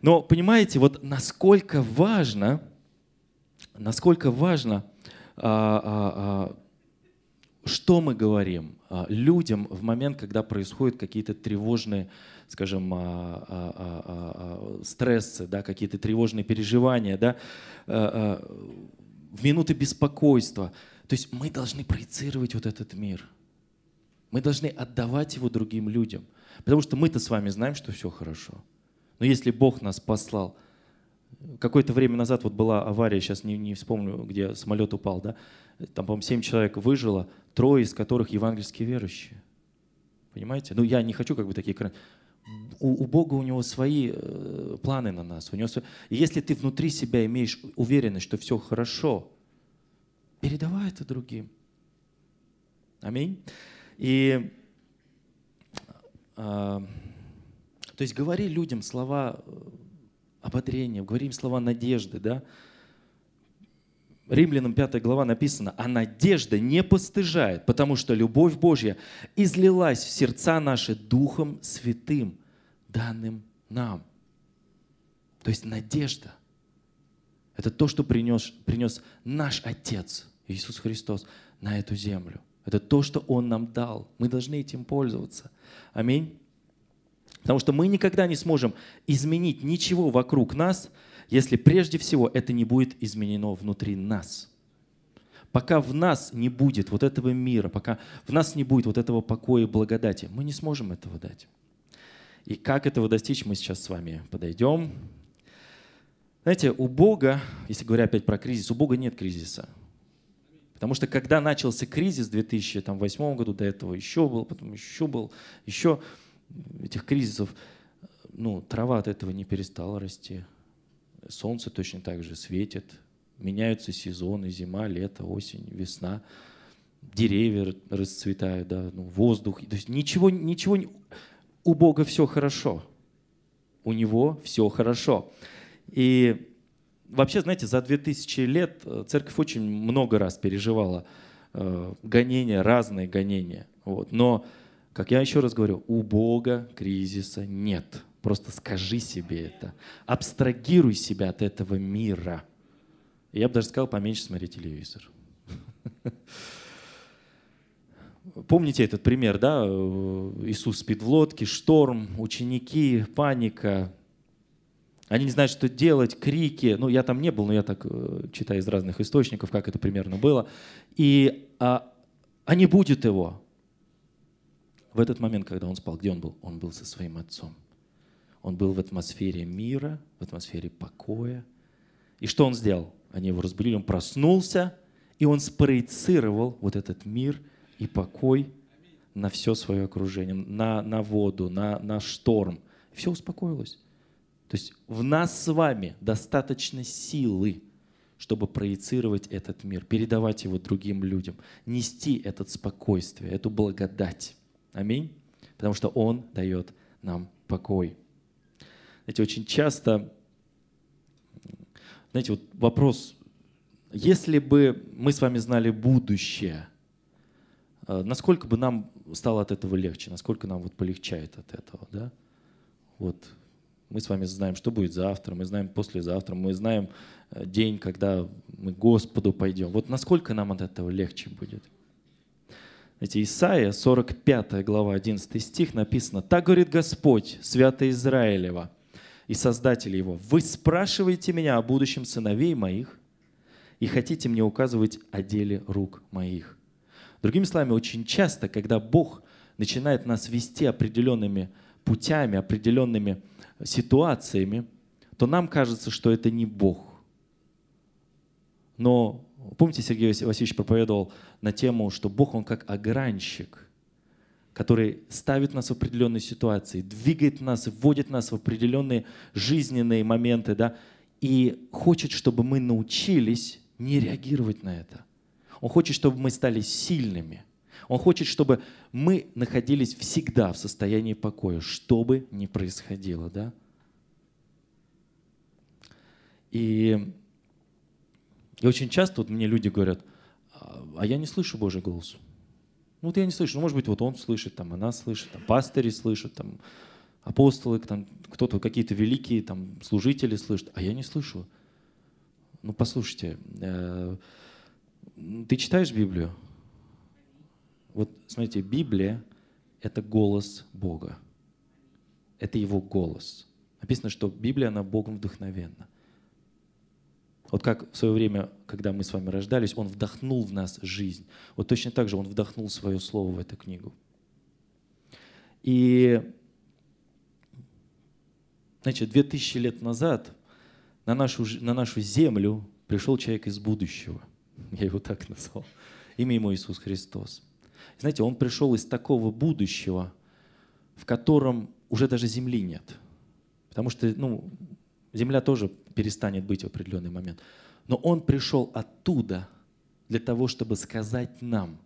Но 0.00 0.22
понимаете, 0.22 0.78
вот 0.78 1.02
насколько 1.02 1.82
важно, 1.82 2.60
насколько 3.76 4.30
важно, 4.30 4.84
а, 5.36 5.42
а, 5.42 6.52
а, 6.54 6.56
что 7.64 8.00
мы 8.00 8.14
говорим 8.14 8.76
людям 9.08 9.66
в 9.68 9.82
момент, 9.82 10.18
когда 10.18 10.42
происходят 10.42 10.96
какие-то 10.96 11.34
тревожные 11.34 12.08
скажем, 12.48 12.94
стрессы, 14.82 15.46
да, 15.46 15.62
какие-то 15.62 15.98
тревожные 15.98 16.44
переживания, 16.44 17.18
да, 17.18 17.36
в 17.86 19.44
минуты 19.44 19.74
беспокойства. 19.74 20.72
То 21.08 21.14
есть 21.14 21.30
мы 21.30 21.50
должны 21.50 21.84
проецировать 21.84 22.54
вот 22.54 22.64
этот 22.64 22.94
мир. 22.94 23.28
Мы 24.30 24.40
должны 24.40 24.68
отдавать 24.68 25.36
его 25.36 25.50
другим 25.50 25.90
людям. 25.90 26.24
Потому 26.64 26.80
что 26.80 26.96
мы-то 26.96 27.18
с 27.18 27.28
вами 27.28 27.50
знаем, 27.50 27.74
что 27.74 27.92
все 27.92 28.08
хорошо. 28.08 28.54
Но 29.18 29.26
если 29.26 29.50
Бог 29.50 29.82
нас 29.82 30.00
послал, 30.00 30.56
какое-то 31.58 31.92
время 31.92 32.16
назад 32.16 32.44
вот 32.44 32.52
была 32.52 32.82
авария, 32.82 33.20
сейчас 33.20 33.44
не, 33.44 33.56
не 33.56 33.74
вспомню, 33.74 34.18
где 34.24 34.54
самолет 34.54 34.94
упал, 34.94 35.20
да, 35.20 35.34
там, 35.94 36.06
по-моему, 36.06 36.22
семь 36.22 36.40
человек 36.40 36.76
выжило, 36.76 37.28
трое 37.54 37.84
из 37.84 37.94
которых 37.94 38.30
евангельские 38.30 38.88
верующие. 38.88 39.42
Понимаете? 40.34 40.74
Ну, 40.74 40.82
я 40.82 41.02
не 41.02 41.12
хочу 41.12 41.34
как 41.36 41.46
бы 41.46 41.54
такие 41.54 41.74
у, 42.80 43.04
у 43.04 43.06
Бога 43.06 43.34
у 43.34 43.42
него 43.42 43.62
свои 43.62 44.12
э, 44.12 44.76
планы 44.82 45.12
на 45.12 45.22
нас. 45.22 45.52
У 45.52 45.56
него 45.56 45.68
свои... 45.68 45.84
И 46.10 46.16
если 46.16 46.40
ты 46.40 46.54
внутри 46.54 46.90
себя 46.90 47.24
имеешь 47.26 47.60
уверенность, 47.76 48.24
что 48.24 48.38
все 48.38 48.58
хорошо, 48.58 49.30
передавай 50.40 50.88
это 50.88 51.04
другим. 51.04 51.48
Аминь. 53.00 53.42
И 53.96 54.50
э, 56.36 56.80
то 57.98 58.02
есть 58.02 58.14
говори 58.14 58.46
людям 58.46 58.80
слова 58.80 59.42
э, 59.44 59.70
ободрения, 60.40 61.02
говори 61.02 61.26
им 61.26 61.32
слова 61.32 61.58
надежды, 61.58 62.20
да. 62.20 62.44
Римлянам 64.28 64.72
5 64.72 65.02
глава 65.02 65.24
написано, 65.24 65.74
а 65.76 65.88
надежда 65.88 66.60
не 66.60 66.84
постыжает, 66.84 67.66
потому 67.66 67.96
что 67.96 68.14
любовь 68.14 68.56
Божья 68.56 68.96
излилась 69.34 70.04
в 70.04 70.10
сердца 70.10 70.60
наши 70.60 70.94
Духом 70.94 71.58
Святым, 71.60 72.38
данным 72.86 73.42
нам. 73.68 74.04
То 75.42 75.50
есть 75.50 75.64
надежда– 75.64 76.32
это 77.56 77.68
то, 77.68 77.88
что 77.88 78.04
принес, 78.04 78.52
принес 78.64 79.02
наш 79.24 79.60
Отец, 79.64 80.28
Иисус 80.46 80.78
Христос, 80.78 81.26
на 81.60 81.80
эту 81.80 81.96
землю. 81.96 82.40
Это 82.64 82.78
то, 82.78 83.02
что 83.02 83.24
Он 83.26 83.48
нам 83.48 83.72
дал. 83.72 84.08
Мы 84.18 84.28
должны 84.28 84.60
этим 84.60 84.84
пользоваться. 84.84 85.50
Аминь. 85.92 86.38
Потому 87.48 87.60
что 87.60 87.72
мы 87.72 87.88
никогда 87.88 88.26
не 88.26 88.36
сможем 88.36 88.74
изменить 89.06 89.64
ничего 89.64 90.10
вокруг 90.10 90.54
нас, 90.54 90.90
если 91.30 91.56
прежде 91.56 91.96
всего 91.96 92.28
это 92.28 92.52
не 92.52 92.66
будет 92.66 93.02
изменено 93.02 93.54
внутри 93.54 93.96
нас. 93.96 94.50
Пока 95.50 95.80
в 95.80 95.94
нас 95.94 96.34
не 96.34 96.50
будет 96.50 96.90
вот 96.90 97.02
этого 97.02 97.30
мира, 97.30 97.70
пока 97.70 98.00
в 98.26 98.34
нас 98.34 98.54
не 98.54 98.64
будет 98.64 98.84
вот 98.84 98.98
этого 98.98 99.22
покоя 99.22 99.62
и 99.62 99.66
благодати, 99.66 100.28
мы 100.30 100.44
не 100.44 100.52
сможем 100.52 100.92
этого 100.92 101.18
дать. 101.18 101.48
И 102.44 102.54
как 102.54 102.86
этого 102.86 103.08
достичь, 103.08 103.46
мы 103.46 103.54
сейчас 103.54 103.82
с 103.82 103.88
вами 103.88 104.22
подойдем. 104.30 104.92
Знаете, 106.42 106.74
у 106.76 106.86
Бога, 106.86 107.40
если 107.66 107.86
говоря 107.86 108.04
опять 108.04 108.26
про 108.26 108.36
кризис, 108.36 108.70
у 108.70 108.74
Бога 108.74 108.98
нет 108.98 109.16
кризиса. 109.16 109.70
Потому 110.74 110.92
что 110.92 111.06
когда 111.06 111.40
начался 111.40 111.86
кризис 111.86 112.26
в 112.26 112.32
2008 112.32 113.36
году, 113.36 113.54
до 113.54 113.64
этого 113.64 113.94
еще 113.94 114.28
был, 114.28 114.44
потом 114.44 114.74
еще 114.74 115.06
был, 115.06 115.32
еще 115.64 115.98
этих 116.82 117.04
кризисов, 117.04 117.54
ну, 118.32 118.60
трава 118.60 118.98
от 118.98 119.08
этого 119.08 119.30
не 119.30 119.44
перестала 119.44 120.00
расти. 120.00 120.44
Солнце 121.28 121.70
точно 121.70 122.00
так 122.00 122.22
же 122.22 122.36
светит, 122.36 122.84
меняются 123.38 123.92
сезоны, 123.92 124.50
зима, 124.50 124.86
лето, 124.86 125.24
осень, 125.24 125.66
весна, 125.70 126.22
деревья 127.02 127.74
расцветают, 127.90 128.68
да, 128.68 128.90
ну, 128.92 129.02
воздух. 129.02 129.60
То 129.60 129.76
есть 129.76 129.88
ничего, 129.88 130.30
ничего, 130.30 130.78
у 131.64 131.74
Бога 131.74 132.04
все 132.04 132.26
хорошо. 132.26 132.84
У 133.84 133.92
Него 133.92 134.40
все 134.44 134.68
хорошо. 134.68 135.32
И 135.90 136.48
вообще, 137.08 137.40
знаете, 137.40 137.66
за 137.66 137.80
2000 137.80 138.40
лет 138.40 138.82
э, 138.84 139.04
церковь 139.06 139.38
очень 139.38 139.62
много 139.62 140.18
раз 140.18 140.36
переживала 140.36 141.04
э, 141.54 141.94
гонения, 142.02 142.62
разные 142.62 143.06
гонения. 143.06 143.66
Вот. 143.84 144.12
Но, 144.12 144.44
как 144.98 145.12
я 145.12 145.20
еще 145.20 145.38
раз 145.38 145.54
говорю, 145.54 145.84
у 145.86 146.02
Бога 146.02 146.68
кризиса 146.74 147.46
нет. 147.46 148.02
Просто 148.20 148.50
скажи 148.50 148.98
себе 148.98 149.42
это. 149.42 149.72
Абстрагируй 150.06 150.94
себя 150.94 151.28
от 151.28 151.40
этого 151.40 151.76
мира. 151.76 152.42
Я 153.30 153.46
бы 153.46 153.54
даже 153.54 153.68
сказал, 153.68 153.86
поменьше 153.86 154.24
смотри 154.24 154.48
телевизор. 154.48 155.08
Помните 158.48 158.82
этот 158.82 159.04
пример, 159.04 159.38
да? 159.38 159.64
Иисус 159.64 160.80
спит 160.80 161.00
в 161.00 161.08
лодке, 161.08 161.44
шторм, 161.44 162.08
ученики, 162.18 163.04
паника. 163.14 163.94
Они 165.06 165.26
не 165.26 165.30
знают, 165.30 165.52
что 165.52 165.68
делать, 165.68 166.18
крики. 166.18 166.74
Ну, 166.76 166.88
я 166.88 167.04
там 167.04 167.20
не 167.20 167.30
был, 167.30 167.46
но 167.46 167.52
я 167.52 167.62
так 167.62 167.86
э, 167.88 168.24
читаю 168.32 168.58
из 168.58 168.66
разных 168.66 169.00
источников, 169.00 169.52
как 169.52 169.68
это 169.68 169.78
примерно 169.78 170.16
было. 170.16 170.48
И 170.96 171.46
а, 171.60 171.88
а 172.44 172.56
не 172.56 172.66
будет 172.66 173.04
его. 173.04 173.40
В 174.92 175.00
этот 175.00 175.20
момент, 175.20 175.46
когда 175.46 175.66
он 175.66 175.76
спал, 175.76 175.96
где 175.96 176.10
он 176.10 176.20
был? 176.20 176.36
Он 176.42 176.58
был 176.58 176.72
со 176.72 176.84
своим 176.84 177.18
отцом. 177.18 177.54
Он 178.42 178.56
был 178.56 178.72
в 178.72 178.80
атмосфере 178.80 179.44
мира, 179.44 180.00
в 180.18 180.22
атмосфере 180.22 180.70
покоя. 180.70 181.44
И 182.20 182.26
что 182.26 182.46
он 182.46 182.54
сделал? 182.54 182.94
Они 183.10 183.28
его 183.28 183.40
разбудили, 183.40 183.74
он 183.74 183.82
проснулся, 183.82 184.76
и 185.18 185.24
он 185.24 185.40
спроецировал 185.40 186.56
вот 186.60 186.76
этот 186.76 187.04
мир– 187.04 187.40
и 187.78 187.86
покой 187.86 188.52
на 189.14 189.28
все 189.30 189.54
свое 189.54 189.84
окружение, 189.84 190.34
на, 190.34 190.82
на 190.82 191.02
воду, 191.02 191.48
на, 191.48 191.78
на 191.78 192.00
шторм. 192.00 192.60
все 192.92 193.10
успокоилось. 193.10 193.78
То 194.48 194.56
есть 194.56 194.72
в 194.86 195.02
нас 195.02 195.42
с 195.42 195.52
вами 195.52 195.96
достаточно 196.00 196.84
силы, 196.84 197.62
чтобы 198.16 198.46
проецировать 198.46 199.26
этот 199.28 199.64
мир, 199.64 199.84
передавать 199.84 200.44
его 200.44 200.58
другим 200.58 201.04
людям, 201.04 201.36
нести 201.66 202.20
это 202.24 202.44
спокойствие, 202.48 203.32
эту 203.32 203.50
благодать. 203.50 204.36
Аминь. 204.78 205.10
Потому 205.56 205.74
что 205.74 205.88
Он 205.88 206.24
дает 206.34 206.72
нам 207.02 207.28
покой. 207.46 207.96
Знаете, 209.04 209.22
очень 209.22 209.44
часто, 209.44 210.12
знаете, 212.12 212.32
вот 212.32 212.42
вопрос, 212.54 213.16
если 213.92 214.38
бы 214.38 214.84
мы 214.94 215.12
с 215.12 215.20
вами 215.20 215.38
знали 215.38 215.70
будущее– 215.70 216.68
а, 217.88 218.02
насколько 218.02 218.46
бы 218.46 218.56
нам 218.56 218.90
стало 219.14 219.40
от 219.40 219.50
этого 219.50 219.74
легче, 219.74 220.10
насколько 220.10 220.46
нам 220.46 220.60
вот 220.60 220.74
полегчает 220.74 221.36
от 221.38 221.54
этого, 221.54 221.88
да? 221.90 222.12
Вот 222.98 223.16
мы 223.88 224.00
с 224.00 224.08
вами 224.10 224.26
знаем, 224.26 224.54
что 224.54 224.70
будет 224.70 224.92
завтра, 224.92 225.34
мы 225.34 225.46
знаем 225.46 225.68
послезавтра, 225.68 226.34
мы 226.34 226.52
знаем 226.52 226.90
э, 227.30 227.46
день, 227.46 227.78
когда 227.78 228.28
мы 228.58 228.74
к 228.74 228.78
Господу 228.78 229.32
пойдем. 229.32 229.70
Вот 229.70 229.88
насколько 229.88 230.34
нам 230.34 230.52
от 230.52 230.60
этого 230.60 230.90
легче 230.90 231.30
будет? 231.30 231.64
Знаете, 232.98 233.22
Исаия, 233.22 233.70
45 233.70 234.64
глава, 234.64 234.94
11 234.94 235.40
стих 235.40 235.72
написано, 235.72 236.20
«Так 236.20 236.46
говорит 236.46 236.68
Господь, 236.68 237.38
свято 237.42 237.88
Израилева 237.88 238.72
и 239.28 239.34
Создатель 239.34 239.94
его, 239.94 240.14
вы 240.14 240.40
спрашиваете 240.40 241.32
меня 241.32 241.56
о 241.56 241.62
будущем 241.62 242.04
сыновей 242.04 242.54
моих 242.56 242.98
и 243.78 243.86
хотите 243.86 244.28
мне 244.28 244.42
указывать 244.42 244.98
о 245.12 245.22
деле 245.22 245.62
рук 245.68 246.02
моих. 246.10 246.58
Другими 247.22 247.44
словами, 247.44 247.70
очень 247.70 248.04
часто, 248.04 248.48
когда 248.48 248.80
Бог 248.80 249.22
начинает 249.58 250.04
нас 250.04 250.28
вести 250.28 250.64
определенными 250.64 251.50
путями, 251.84 252.36
определенными 252.36 253.22
ситуациями, 253.62 254.64
то 255.16 255.28
нам 255.28 255.46
кажется, 255.46 255.92
что 255.92 256.10
это 256.10 256.32
не 256.32 256.46
Бог. 256.46 257.00
Но 258.76 259.24
помните, 259.56 259.82
Сергей 259.82 260.08
Васильевич 260.08 260.54
проповедовал 260.56 261.12
на 261.40 261.52
тему, 261.52 261.90
что 261.90 262.08
Бог, 262.08 262.34
Он 262.34 262.44
как 262.44 262.68
огранщик, 262.68 263.68
который 264.52 265.00
ставит 265.08 265.54
нас 265.54 265.68
в 265.68 265.72
определенные 265.72 266.20
ситуации, 266.20 266.80
двигает 266.80 267.40
нас, 267.40 267.68
вводит 267.68 268.10
нас 268.10 268.32
в 268.32 268.34
определенные 268.34 269.04
жизненные 269.32 270.02
моменты, 270.02 270.54
да, 270.54 270.76
и 271.20 271.68
хочет, 271.72 272.10
чтобы 272.10 272.42
мы 272.42 272.60
научились 272.60 273.60
не 273.78 274.00
реагировать 274.00 274.62
на 274.62 274.76
это. 274.76 275.04
Он 275.60 275.68
хочет, 275.68 275.94
чтобы 275.94 276.18
мы 276.18 276.30
стали 276.30 276.60
сильными. 276.60 277.44
Он 277.88 277.98
хочет, 277.98 278.26
чтобы 278.26 278.60
мы 278.92 279.28
находились 279.34 279.94
всегда 279.94 280.52
в 280.52 280.58
состоянии 280.58 281.14
покоя, 281.14 281.60
что 281.60 282.04
бы 282.04 282.26
ни 282.30 282.46
происходило. 282.46 283.30
Да? 283.30 283.52
И, 286.50 287.12
и 288.60 288.66
очень 288.66 288.88
часто 288.88 289.20
вот 289.20 289.30
мне 289.30 289.46
люди 289.46 289.68
говорят, 289.68 290.04
а 290.96 291.06
я 291.06 291.16
не 291.16 291.26
слышу 291.26 291.58
Божий 291.58 291.80
голос. 291.80 292.16
Ну, 293.00 293.08
вот 293.08 293.16
я 293.16 293.24
не 293.24 293.30
слышу. 293.30 293.56
Ну, 293.56 293.62
может 293.62 293.76
быть, 293.76 293.86
вот 293.86 294.02
он 294.02 294.16
слышит, 294.16 294.56
там, 294.56 294.72
она 294.72 294.90
слышит, 294.90 295.30
там, 295.30 295.42
пастыри 295.42 295.90
слышат, 295.90 296.34
там, 296.34 296.58
апостолы, 297.22 297.78
там, 297.78 298.06
кто-то, 298.30 298.58
какие-то 298.58 298.94
великие 298.94 299.42
там, 299.42 299.80
служители 299.82 300.34
слышат, 300.36 300.70
а 300.74 300.82
я 300.82 300.92
не 300.94 301.04
слышу. 301.04 301.46
Ну, 302.62 302.72
послушайте, 302.72 303.38
э, 303.60 304.16
ты 305.48 305.56
читаешь 305.56 305.92
Библию? 305.92 306.34
Вот 307.94 308.10
смотрите, 308.26 308.60
Библия— 308.60 309.22
это 309.80 310.02
голос 310.02 310.64
Бога. 310.72 311.18
Это 312.40 312.58
Его 312.58 312.80
голос. 312.80 313.46
Написано, 313.80 314.10
что 314.10 314.28
Библия, 314.28 314.68
она 314.68 314.82
Богом 314.82 315.16
вдохновенна. 315.16 315.86
Вот 317.50 317.62
как 317.62 317.90
в 317.92 317.96
свое 317.96 318.12
время, 318.12 318.50
когда 318.66 318.92
мы 318.92 319.04
с 319.04 319.12
вами 319.12 319.30
рождались, 319.30 319.76
Он 319.76 319.88
вдохнул 319.88 320.44
в 320.44 320.52
нас 320.52 320.78
жизнь. 320.82 321.26
Вот 321.56 321.68
точно 321.68 321.90
так 321.90 322.08
же 322.08 322.16
Он 322.16 322.26
вдохнул 322.28 322.68
свое 322.68 323.00
слово 323.00 323.32
в 323.32 323.38
эту 323.38 323.56
книгу. 323.56 323.92
И, 325.62 326.22
значит, 328.82 329.10
две 329.10 329.22
тысячи 329.22 329.58
лет 329.58 329.80
назад 329.80 330.32
на 331.06 331.14
нашу, 331.14 331.46
на 331.60 331.72
нашу 331.72 332.00
землю 332.00 332.68
пришел 332.86 333.16
человек 333.16 333.46
из 333.46 333.58
будущего. 333.58 334.22
Я 334.72 334.86
его 334.86 334.98
так 334.98 335.28
назвал. 335.28 335.64
Имя 336.16 336.34
ему 336.34 336.52
Иисус 336.52 336.78
Христос. 336.78 337.42
Знаете, 337.98 338.22
он 338.22 338.34
пришел 338.34 338.74
из 338.74 338.84
такого 338.84 339.30
будущего, 339.30 340.12
в 340.96 341.06
котором 341.06 341.70
уже 341.88 342.08
даже 342.08 342.26
земли 342.26 342.60
нет. 342.60 342.98
Потому 343.70 343.88
что 343.88 344.12
ну, 344.16 344.44
земля 345.12 345.40
тоже 345.40 345.68
перестанет 345.94 346.44
быть 346.44 346.62
в 346.62 346.66
определенный 346.66 347.10
момент. 347.10 347.40
Но 347.86 347.96
он 347.96 348.20
пришел 348.20 348.70
оттуда 348.74 349.48
для 350.08 350.20
того, 350.20 350.48
чтобы 350.48 350.76
сказать 350.76 351.42
нам, 351.42 351.78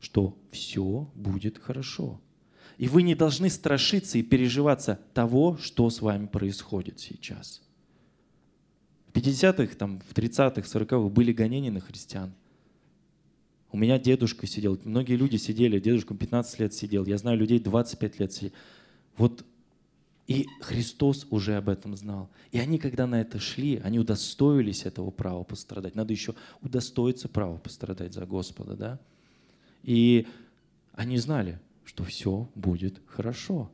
что 0.00 0.36
все 0.50 1.10
будет 1.14 1.58
хорошо. 1.58 2.20
И 2.78 2.88
вы 2.88 3.02
не 3.02 3.14
должны 3.14 3.48
страшиться 3.48 4.18
и 4.18 4.22
переживаться 4.22 5.00
того, 5.14 5.56
что 5.56 5.88
с 5.88 6.02
вами 6.02 6.26
происходит 6.26 7.00
сейчас. 7.00 7.62
50-х, 9.14 9.74
там, 9.76 10.00
в 10.00 10.12
30-х, 10.12 10.60
40-х 10.60 11.08
были 11.08 11.32
гонения 11.32 11.70
на 11.70 11.80
христиан. 11.80 12.34
У 13.72 13.78
меня 13.78 13.98
дедушка 13.98 14.46
сидел, 14.46 14.78
многие 14.84 15.16
люди 15.16 15.36
сидели, 15.36 15.80
дедушка 15.80 16.14
15 16.14 16.60
лет 16.60 16.74
сидел, 16.74 17.04
я 17.06 17.16
знаю 17.18 17.38
людей 17.38 17.58
25 17.58 18.20
лет 18.20 18.32
сидел. 18.32 18.52
Вот 19.16 19.44
и 20.26 20.48
Христос 20.60 21.26
уже 21.30 21.56
об 21.56 21.68
этом 21.68 21.96
знал. 21.96 22.28
И 22.50 22.58
они, 22.58 22.78
когда 22.78 23.06
на 23.06 23.20
это 23.20 23.38
шли, 23.38 23.76
они 23.84 24.00
удостоились 24.00 24.84
этого 24.84 25.10
права 25.10 25.44
пострадать. 25.44 25.94
Надо 25.94 26.12
еще 26.12 26.34
удостоиться 26.62 27.28
права 27.28 27.58
пострадать 27.58 28.12
за 28.12 28.26
Господа, 28.26 28.76
да? 28.76 29.00
И 29.84 30.26
они 30.92 31.18
знали, 31.18 31.60
что 31.84 32.02
все 32.02 32.50
будет 32.56 33.00
хорошо. 33.06 33.70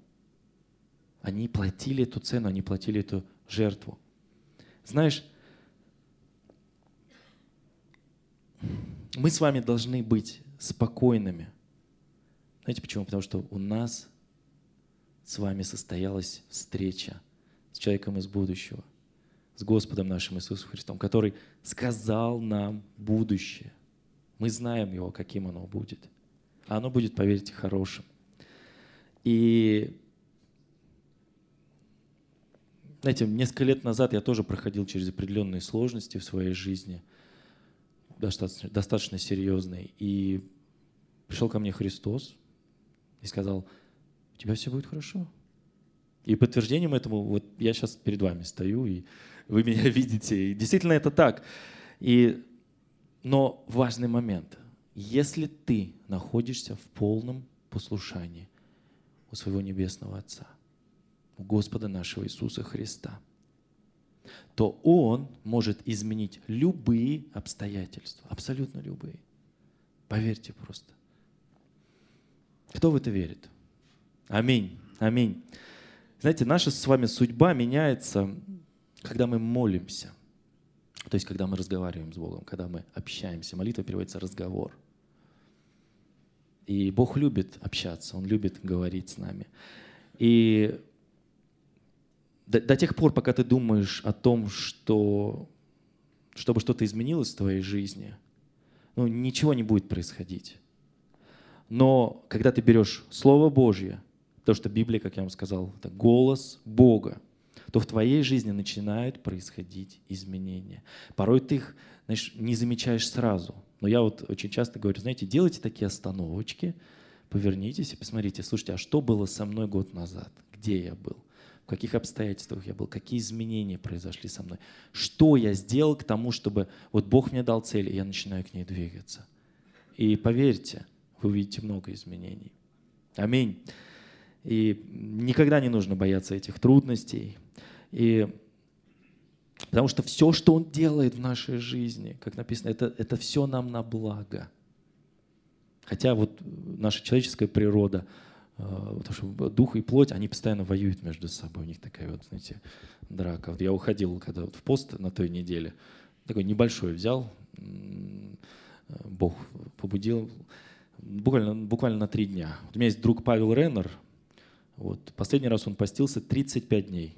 Они 1.22 1.48
платили 1.48 2.02
эту 2.02 2.20
цену, 2.20 2.48
они 2.48 2.60
платили 2.60 3.00
эту 3.00 3.24
жертву. 3.48 3.98
Знаешь, 4.84 5.24
мы 9.16 9.30
с 9.30 9.40
вами 9.40 9.60
должны 9.60 10.02
быть 10.02 10.42
спокойными. 10.58 11.48
Знаете 12.64 12.82
почему? 12.82 13.06
Потому 13.06 13.22
что 13.22 13.46
у 13.50 13.58
нас 13.58 14.08
с 15.24 15.38
вами 15.38 15.62
состоялась 15.62 16.42
встреча 16.48 17.20
с 17.72 17.78
человеком 17.78 18.18
из 18.18 18.26
будущего, 18.26 18.82
с 19.56 19.62
Господом 19.62 20.08
нашим 20.08 20.38
Иисусом 20.38 20.68
Христом, 20.68 20.98
который 20.98 21.34
сказал 21.62 22.40
нам 22.40 22.82
будущее. 22.96 23.72
Мы 24.38 24.50
знаем 24.50 24.92
его, 24.92 25.10
каким 25.10 25.48
оно 25.48 25.66
будет. 25.66 26.00
А 26.66 26.78
оно 26.78 26.90
будет, 26.90 27.14
поверьте, 27.14 27.52
хорошим. 27.52 28.04
И 29.24 29.96
знаете, 33.00 33.26
несколько 33.26 33.64
лет 33.64 33.84
назад 33.84 34.12
я 34.12 34.20
тоже 34.20 34.44
проходил 34.44 34.86
через 34.86 35.08
определенные 35.08 35.60
сложности 35.60 36.18
в 36.18 36.24
своей 36.24 36.52
жизни– 36.52 37.02
достаточно, 38.22 38.70
достаточно 38.70 39.18
серьезный. 39.18 39.92
И 39.98 40.40
пришел 41.26 41.48
ко 41.48 41.58
мне 41.58 41.72
Христос 41.72 42.36
и 43.20 43.26
сказал, 43.26 43.66
тебя 44.42 44.54
все 44.54 44.70
будет 44.70 44.86
хорошо. 44.86 45.26
И 46.24 46.36
подтверждением 46.36 46.94
этому, 46.94 47.22
вот 47.22 47.44
я 47.58 47.72
сейчас 47.72 47.96
перед 47.96 48.20
вами 48.22 48.42
стою, 48.42 48.86
и 48.86 49.04
вы 49.48 49.64
меня 49.64 49.88
видите. 49.88 50.50
И 50.50 50.54
действительно 50.54 50.92
это 50.92 51.10
так. 51.10 51.44
И, 52.00 52.42
но 53.22 53.64
важный 53.66 54.08
момент. 54.08 54.58
Если 54.94 55.46
ты 55.46 55.94
находишься 56.08 56.76
в 56.76 56.82
полном 56.94 57.46
послушании 57.70 58.48
у 59.30 59.36
своего 59.36 59.60
Небесного 59.60 60.18
Отца, 60.18 60.46
у 61.38 61.44
Господа 61.44 61.88
нашего 61.88 62.24
Иисуса 62.24 62.62
Христа– 62.62 63.18
то 64.54 64.80
Он 64.82 65.28
может 65.44 65.80
изменить 65.86 66.40
любые 66.46 67.24
обстоятельства, 67.32 68.26
абсолютно 68.28 68.80
любые. 68.80 69.18
Поверьте 70.08 70.52
просто. 70.52 70.92
Кто 72.72 72.90
в 72.90 72.96
это 72.96 73.10
верит? 73.10 73.48
Аминь. 74.32 74.78
Аминь. 74.98 75.44
Знаете, 76.18 76.46
наша 76.46 76.70
с 76.70 76.86
вами 76.86 77.04
судьба 77.04 77.52
меняется, 77.52 78.34
когда 79.02 79.26
мы 79.26 79.38
молимся. 79.38 80.10
То 81.10 81.16
есть, 81.16 81.26
когда 81.26 81.46
мы 81.46 81.54
разговариваем 81.54 82.14
с 82.14 82.16
Богом, 82.16 82.42
когда 82.46 82.66
мы 82.66 82.82
общаемся. 82.94 83.58
Молитва 83.58 83.84
переводится 83.84 84.18
разговор. 84.18 84.74
И 86.66 86.90
Бог 86.90 87.18
любит 87.18 87.58
общаться, 87.60 88.16
Он 88.16 88.24
любит 88.24 88.60
говорить 88.62 89.10
с 89.10 89.18
нами. 89.18 89.48
И 90.16 90.80
до, 92.46 92.62
до 92.62 92.74
тех 92.74 92.96
пор, 92.96 93.12
пока 93.12 93.34
ты 93.34 93.44
думаешь 93.44 94.00
о 94.02 94.14
том, 94.14 94.48
что 94.48 95.46
чтобы 96.34 96.60
что-то 96.60 96.86
изменилось 96.86 97.34
в 97.34 97.36
твоей 97.36 97.60
жизни, 97.60 98.14
ну, 98.96 99.06
ничего 99.08 99.52
не 99.52 99.62
будет 99.62 99.90
происходить. 99.90 100.56
Но 101.68 102.24
когда 102.28 102.50
ты 102.50 102.62
берешь 102.62 103.04
Слово 103.10 103.50
Божье, 103.50 104.00
то, 104.44 104.54
что 104.54 104.68
Библия, 104.68 105.00
как 105.00 105.16
я 105.16 105.22
вам 105.22 105.30
сказал, 105.30 105.74
это 105.78 105.88
голос 105.88 106.60
Бога, 106.64 107.20
то 107.70 107.80
в 107.80 107.86
твоей 107.86 108.22
жизни 108.22 108.50
начинают 108.50 109.22
происходить 109.22 110.00
изменения. 110.08 110.82
Порой 111.14 111.40
ты 111.40 111.56
их 111.56 111.76
знаешь, 112.06 112.32
не 112.34 112.54
замечаешь 112.54 113.08
сразу. 113.08 113.54
Но 113.80 113.88
я 113.88 114.00
вот 114.00 114.28
очень 114.28 114.50
часто 114.50 114.78
говорю, 114.78 115.00
знаете, 115.00 115.26
делайте 115.26 115.60
такие 115.60 115.86
остановочки, 115.86 116.74
повернитесь 117.30 117.92
и 117.92 117.96
посмотрите, 117.96 118.42
слушайте, 118.42 118.74
а 118.74 118.78
что 118.78 119.00
было 119.00 119.26
со 119.26 119.44
мной 119.44 119.66
год 119.66 119.94
назад? 119.94 120.30
Где 120.52 120.84
я 120.84 120.94
был? 120.94 121.16
в 121.62 121.66
каких 121.66 121.94
обстоятельствах 121.94 122.66
я 122.66 122.74
был, 122.74 122.88
какие 122.88 123.20
изменения 123.20 123.78
произошли 123.78 124.28
со 124.28 124.42
мной, 124.42 124.58
что 124.90 125.36
я 125.36 125.54
сделал 125.54 125.94
к 125.94 126.02
тому, 126.02 126.32
чтобы 126.32 126.68
вот 126.90 127.06
Бог 127.06 127.30
мне 127.30 127.44
дал 127.44 127.60
цель, 127.60 127.88
и 127.88 127.94
я 127.94 128.04
начинаю 128.04 128.44
к 128.44 128.52
ней 128.52 128.64
двигаться. 128.64 129.26
И 129.96 130.16
поверьте, 130.16 130.84
вы 131.20 131.30
увидите 131.30 131.62
много 131.62 131.92
изменений. 131.92 132.50
Аминь. 133.14 133.62
И 134.44 134.84
никогда 134.90 135.60
не 135.60 135.68
нужно 135.68 135.94
бояться 135.94 136.34
этих 136.34 136.58
трудностей. 136.58 137.36
И 137.90 138.28
потому 139.70 139.88
что 139.88 140.02
все, 140.02 140.32
что 140.32 140.54
Он 140.54 140.70
делает 140.70 141.14
в 141.14 141.20
нашей 141.20 141.58
жизни, 141.58 142.16
как 142.20 142.36
написано, 142.36 142.70
это, 142.70 142.94
это 142.98 143.16
все 143.16 143.46
нам 143.46 143.70
на 143.70 143.82
благо. 143.82 144.50
Хотя 145.84 146.14
вот 146.14 146.40
наша 146.78 147.02
человеческая 147.04 147.48
природа– 147.48 148.06
Э, 148.58 148.94
потому 148.98 149.14
что 149.14 149.48
дух 149.48 149.76
и 149.76 149.82
плоть, 149.82 150.12
они 150.12 150.28
постоянно 150.28 150.64
воюют 150.64 151.02
между 151.02 151.28
собой. 151.28 151.64
У 151.64 151.66
них 151.66 151.80
такая 151.80 152.10
вот, 152.10 152.24
знаете, 152.28 152.60
драка. 153.08 153.50
Вот 153.50 153.60
я 153.60 153.72
уходил 153.72 154.18
когда 154.20 154.42
вот 154.42 154.56
в 154.56 154.62
пост 154.62 154.98
на 154.98 155.10
той 155.10 155.28
неделе, 155.28 155.74
такой 156.26 156.44
небольшой 156.44 156.92
взял, 156.92 157.32
э, 157.56 157.62
Бог 159.04 159.34
побудил, 159.76 160.30
буквально, 160.98 161.54
буквально 161.54 161.98
на 161.98 162.08
три 162.08 162.26
дня. 162.26 162.56
Вот 162.66 162.76
у 162.76 162.78
меня 162.78 162.86
есть 162.86 163.00
друг 163.00 163.24
Павел 163.24 163.52
Реннер, 163.52 163.90
вот, 164.76 165.12
последний 165.16 165.48
раз 165.48 165.66
он 165.66 165.74
постился 165.74 166.20
35 166.20 166.86
дней. 166.88 167.16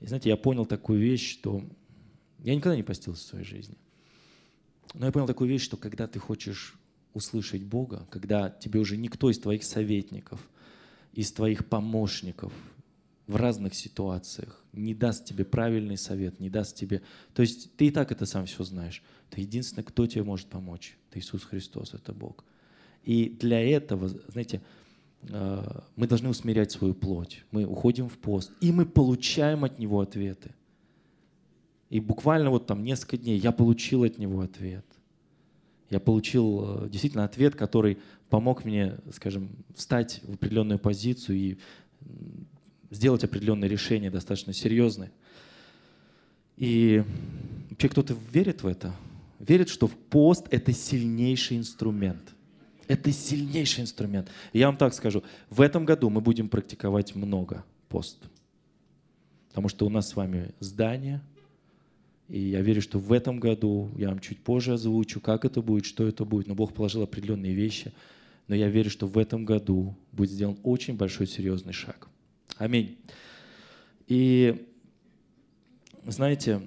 И 0.00 0.06
знаете, 0.06 0.28
я 0.28 0.36
понял 0.36 0.64
такую 0.66 1.00
вещь, 1.00 1.32
что 1.32 1.62
я 2.38 2.54
никогда 2.54 2.76
не 2.76 2.82
постился 2.82 3.22
в 3.24 3.26
своей 3.26 3.44
жизни. 3.44 3.76
Но 4.94 5.06
я 5.06 5.12
понял 5.12 5.26
такую 5.26 5.48
вещь, 5.50 5.62
что 5.62 5.76
когда 5.76 6.06
ты 6.06 6.18
хочешь 6.18 6.78
услышать 7.14 7.64
Бога, 7.64 8.06
когда 8.10 8.50
тебе 8.50 8.80
уже 8.80 8.96
никто 8.96 9.30
из 9.30 9.38
твоих 9.38 9.64
советников, 9.64 10.48
из 11.12 11.32
твоих 11.32 11.66
помощников 11.66 12.52
в 13.26 13.36
разных 13.36 13.74
ситуациях, 13.74 14.64
не 14.72 14.94
даст 14.94 15.24
тебе 15.24 15.44
правильный 15.44 15.98
совет, 15.98 16.40
не 16.40 16.48
даст 16.48 16.76
тебе... 16.76 17.02
То 17.34 17.42
есть 17.42 17.74
ты 17.76 17.88
и 17.88 17.90
так 17.90 18.12
это 18.12 18.24
сам 18.24 18.46
все 18.46 18.62
знаешь. 18.64 19.02
Ты 19.30 19.40
единственный, 19.42 19.82
кто 19.82 20.06
тебе 20.06 20.22
может 20.22 20.46
помочь. 20.46 20.96
Это 21.10 21.18
Иисус 21.18 21.42
Христос, 21.44 21.92
это 21.92 22.12
Бог. 22.12 22.44
И 23.02 23.28
для 23.28 23.60
этого, 23.60 24.08
знаете, 24.08 24.62
мы 25.22 26.06
должны 26.06 26.28
усмирять 26.28 26.70
свою 26.70 26.94
плоть. 26.94 27.44
Мы 27.50 27.64
уходим 27.64 28.08
в 28.08 28.18
пост, 28.18 28.52
и 28.60 28.72
мы 28.72 28.86
получаем 28.86 29.64
от 29.64 29.78
Него 29.78 30.00
ответы. 30.00 30.54
И 31.90 32.00
буквально 32.00 32.50
вот 32.50 32.66
там 32.66 32.84
несколько 32.84 33.16
дней 33.16 33.38
я 33.38 33.52
получил 33.52 34.04
от 34.04 34.18
Него 34.18 34.40
ответ. 34.40 34.84
Я 35.90 36.00
получил 36.00 36.84
э, 36.84 36.88
действительно 36.90 37.24
ответ, 37.24 37.54
который 37.54 37.98
помог 38.28 38.66
мне, 38.66 38.98
скажем, 39.12 39.48
встать 39.74 40.20
в 40.22 40.34
определенную 40.34 40.78
позицию 40.78 41.38
и 41.38 41.58
сделать 42.90 43.24
определенные 43.24 43.70
решения 43.70 44.10
достаточно 44.10 44.52
серьезные. 44.52 45.10
И 46.58 47.02
вообще 47.70 47.88
кто-то 47.88 48.16
верит 48.32 48.62
в 48.62 48.66
это? 48.66 48.94
Верит, 49.38 49.70
что 49.70 49.88
пост— 49.88 50.46
это 50.50 50.72
сильнейший 50.72 51.56
инструмент. 51.56 52.34
Это 52.88 53.12
сильнейший 53.12 53.82
инструмент. 53.82 54.30
Я 54.52 54.66
вам 54.66 54.78
так 54.78 54.94
скажу, 54.94 55.22
в 55.50 55.60
этом 55.60 55.84
году 55.84 56.08
мы 56.08 56.22
будем 56.22 56.48
практиковать 56.48 57.14
много 57.14 57.64
пост. 57.88 58.18
Потому 59.50 59.68
что 59.68 59.86
у 59.86 59.90
нас 59.90 60.08
с 60.08 60.16
вами 60.16 60.54
здание, 60.58 61.20
и 62.28 62.40
я 62.40 62.62
верю, 62.62 62.80
что 62.80 62.98
в 62.98 63.12
этом 63.12 63.40
году, 63.40 63.90
я 63.96 64.08
вам 64.08 64.20
чуть 64.20 64.38
позже 64.40 64.72
озвучу, 64.72 65.20
как 65.20 65.44
это 65.44 65.60
будет, 65.60 65.84
что 65.84 66.06
это 66.06 66.24
будет, 66.24 66.46
но 66.46 66.54
Бог 66.54 66.72
положил 66.72 67.02
определенные 67.02 67.52
вещи. 67.52 67.92
Но 68.48 68.54
я 68.54 68.68
верю, 68.68 68.88
что 68.88 69.06
в 69.06 69.18
этом 69.18 69.44
году 69.44 69.94
будет 70.12 70.30
сделан 70.30 70.58
очень 70.62 70.96
большой 70.96 71.26
серьезный 71.26 71.74
шаг. 71.74 72.08
Аминь. 72.56 72.98
И 74.06 74.66
знаете, 76.06 76.66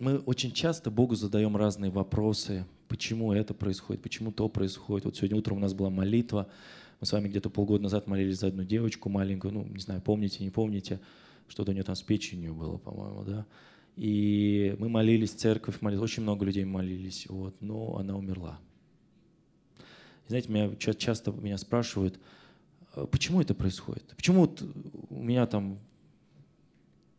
мы 0.00 0.18
очень 0.18 0.50
часто 0.50 0.90
Богу 0.90 1.14
задаем 1.14 1.56
разные 1.56 1.92
вопросы, 1.92 2.64
почему 2.88 3.32
это 3.32 3.54
происходит, 3.54 4.02
почему 4.02 4.32
то 4.32 4.48
происходит. 4.48 5.04
Вот 5.04 5.16
сегодня 5.16 5.36
утром 5.36 5.58
у 5.58 5.60
нас 5.60 5.74
была 5.74 5.90
молитва, 5.90 6.48
мы 7.00 7.06
с 7.06 7.12
вами 7.12 7.28
где-то 7.28 7.50
полгода 7.50 7.84
назад 7.84 8.06
молились 8.06 8.38
за 8.38 8.48
одну 8.48 8.64
девочку 8.64 9.08
маленькую, 9.08 9.54
ну, 9.54 9.64
не 9.64 9.80
знаю, 9.80 10.00
помните, 10.00 10.42
не 10.42 10.50
помните, 10.50 11.00
что-то 11.46 11.70
у 11.70 11.74
нее 11.74 11.84
там 11.84 11.94
с 11.94 12.02
печенью 12.02 12.54
было, 12.54 12.78
по-моему, 12.78 13.22
да. 13.22 13.46
И 13.96 14.76
мы 14.78 14.88
молились, 14.88 15.32
церковь 15.32 15.80
молилась, 15.80 16.04
очень 16.04 16.22
много 16.22 16.44
людей 16.44 16.64
молились, 16.64 17.26
вот, 17.28 17.54
но 17.60 17.96
она 17.98 18.16
умерла. 18.16 18.58
И 20.26 20.28
знаете, 20.28 20.50
меня 20.50 20.74
часто 20.76 21.32
меня 21.32 21.58
спрашивают, 21.58 22.18
«А 22.94 23.06
почему 23.06 23.40
это 23.40 23.54
происходит? 23.54 24.04
Почему 24.16 24.42
вот 24.42 24.62
у 25.10 25.22
меня 25.22 25.46
там 25.46 25.78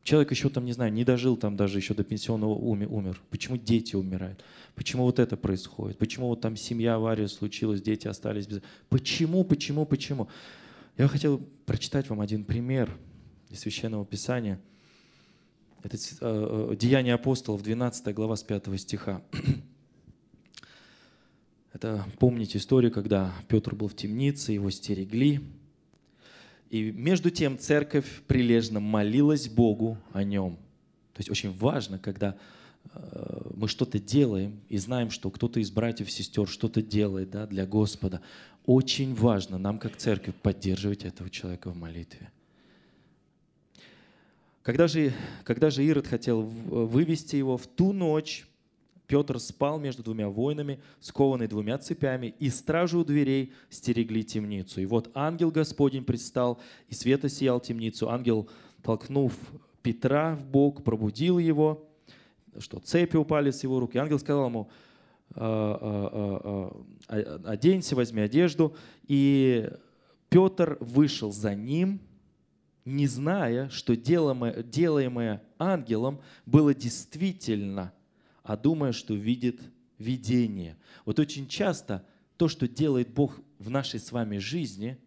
человек 0.03 0.31
еще 0.31 0.49
там, 0.49 0.65
не 0.65 0.73
знаю, 0.73 0.91
не 0.91 1.03
дожил 1.03 1.37
там 1.37 1.55
даже 1.55 1.77
еще 1.77 1.93
до 1.93 2.03
пенсионного 2.03 2.53
умер. 2.53 3.21
Почему 3.29 3.57
дети 3.57 3.95
умирают? 3.95 4.43
Почему 4.75 5.03
вот 5.03 5.19
это 5.19 5.37
происходит? 5.37 5.97
Почему 5.97 6.27
вот 6.27 6.41
там 6.41 6.55
семья, 6.55 6.95
авария 6.95 7.27
случилась, 7.27 7.81
дети 7.81 8.07
остались 8.07 8.47
без... 8.47 8.61
Почему, 8.89 9.43
почему, 9.43 9.85
почему? 9.85 10.29
Я 10.97 11.07
хотел 11.07 11.39
прочитать 11.65 12.09
вам 12.09 12.21
один 12.21 12.43
пример 12.43 12.95
из 13.49 13.59
Священного 13.59 14.05
Писания. 14.05 14.59
Это 15.83 15.97
э, 15.97 15.99
э, 16.21 16.75
Деяние 16.75 17.13
апостолов, 17.13 17.63
12 17.63 18.13
глава 18.13 18.35
с 18.35 18.43
5 18.43 18.79
стиха. 18.79 19.21
Это, 21.73 22.05
помните 22.19 22.57
историю, 22.57 22.91
когда 22.91 23.33
Петр 23.47 23.75
был 23.75 23.87
в 23.87 23.95
темнице, 23.95 24.51
его 24.51 24.69
стерегли. 24.71 25.39
И 26.69 26.91
между 26.91 27.31
тем 27.31 27.57
церковь 27.57 28.21
прилежно 28.27 28.79
молилась 28.79 29.49
Богу 29.49 29.97
о 30.13 30.23
нем. 30.23 30.55
То 31.13 31.19
есть 31.19 31.29
очень 31.29 31.51
важно, 31.51 31.97
когда 31.97 32.37
э, 32.93 33.51
мы 33.55 33.67
что-то 33.67 33.99
делаем 33.99 34.61
и 34.69 34.77
знаем, 34.77 35.09
что 35.09 35.31
кто-то 35.31 35.59
из 35.59 35.71
братьев, 35.71 36.11
сестер 36.11 36.47
что-то 36.47 36.81
делает 36.81 37.31
да, 37.31 37.47
для 37.47 37.65
Господа. 37.65 38.21
Очень 38.65 39.15
важно 39.15 39.57
нам, 39.57 39.79
как 39.79 39.97
церковь, 39.97 40.35
поддерживать 40.35 41.05
этого 41.05 41.29
человека 41.29 41.71
в 41.71 41.75
молитве. 41.75 42.31
Когда 44.61 44.87
же, 44.87 45.13
когда 45.43 45.71
же 45.71 45.83
Ирод 45.83 46.05
хотел 46.05 46.41
вывести 46.41 47.35
его 47.35 47.57
в 47.57 47.65
ту 47.65 47.91
ночь, 47.91 48.47
Петр 49.09 49.39
спал 49.39 49.79
между 49.79 50.03
двумя 50.03 50.29
воинами, 50.29 50.79
скованный 50.99 51.47
двумя 51.47 51.79
цепями, 51.79 52.35
и 52.37 52.51
стражи 52.51 52.95
у 52.95 53.03
дверей 53.03 53.53
стерегли 53.71 54.23
темницу. 54.23 54.81
И 54.81 54.85
вот 54.85 55.09
ангел 55.15 55.49
Господень 55.49 56.05
предстал, 56.05 56.61
и 56.89 56.93
света 56.93 57.27
сиял 57.27 57.59
темницу. 57.59 58.11
Ангел, 58.11 58.47
толкнув 58.83 59.33
Петра 59.81 60.35
в 60.35 60.45
бок, 60.45 60.83
пробудил 60.83 61.39
его, 61.39 61.89
что 62.59 62.77
цепи 62.77 63.17
упали 63.17 63.49
с 63.49 63.63
его 63.63 63.79
рук. 63.79 63.95
И 63.95 63.97
ангел 63.97 64.19
сказал 64.19 64.45
ему, 64.45 64.69
«А, 65.33 65.79
а, 65.81 66.71
а, 67.07 67.41
оденься, 67.51 67.95
возьми 67.95 68.21
одежду. 68.21 68.75
И 69.07 69.71
Петр 70.29 70.77
вышел 70.81 71.31
за 71.31 71.55
ним, 71.55 71.99
не 72.85 73.07
зная, 73.07 73.69
что 73.69 73.95
делаемое, 73.95 74.61
делаемое 74.61 75.41
ангелом 75.57 76.21
было 76.45 76.75
действительно– 76.75 77.91
а 78.49 78.57
думая, 78.57 78.93
что 78.93 79.13
видит 79.13 79.61
видение. 79.99 80.75
Вот 81.05 81.19
очень 81.19 81.47
часто 81.47 82.03
то, 82.35 82.47
что 82.47 82.67
делает 82.67 83.13
Бог 83.13 83.39
в 83.59 83.69
нашей 83.69 83.99
с 83.99 84.11
вами 84.11 84.39
жизни, 84.39 84.97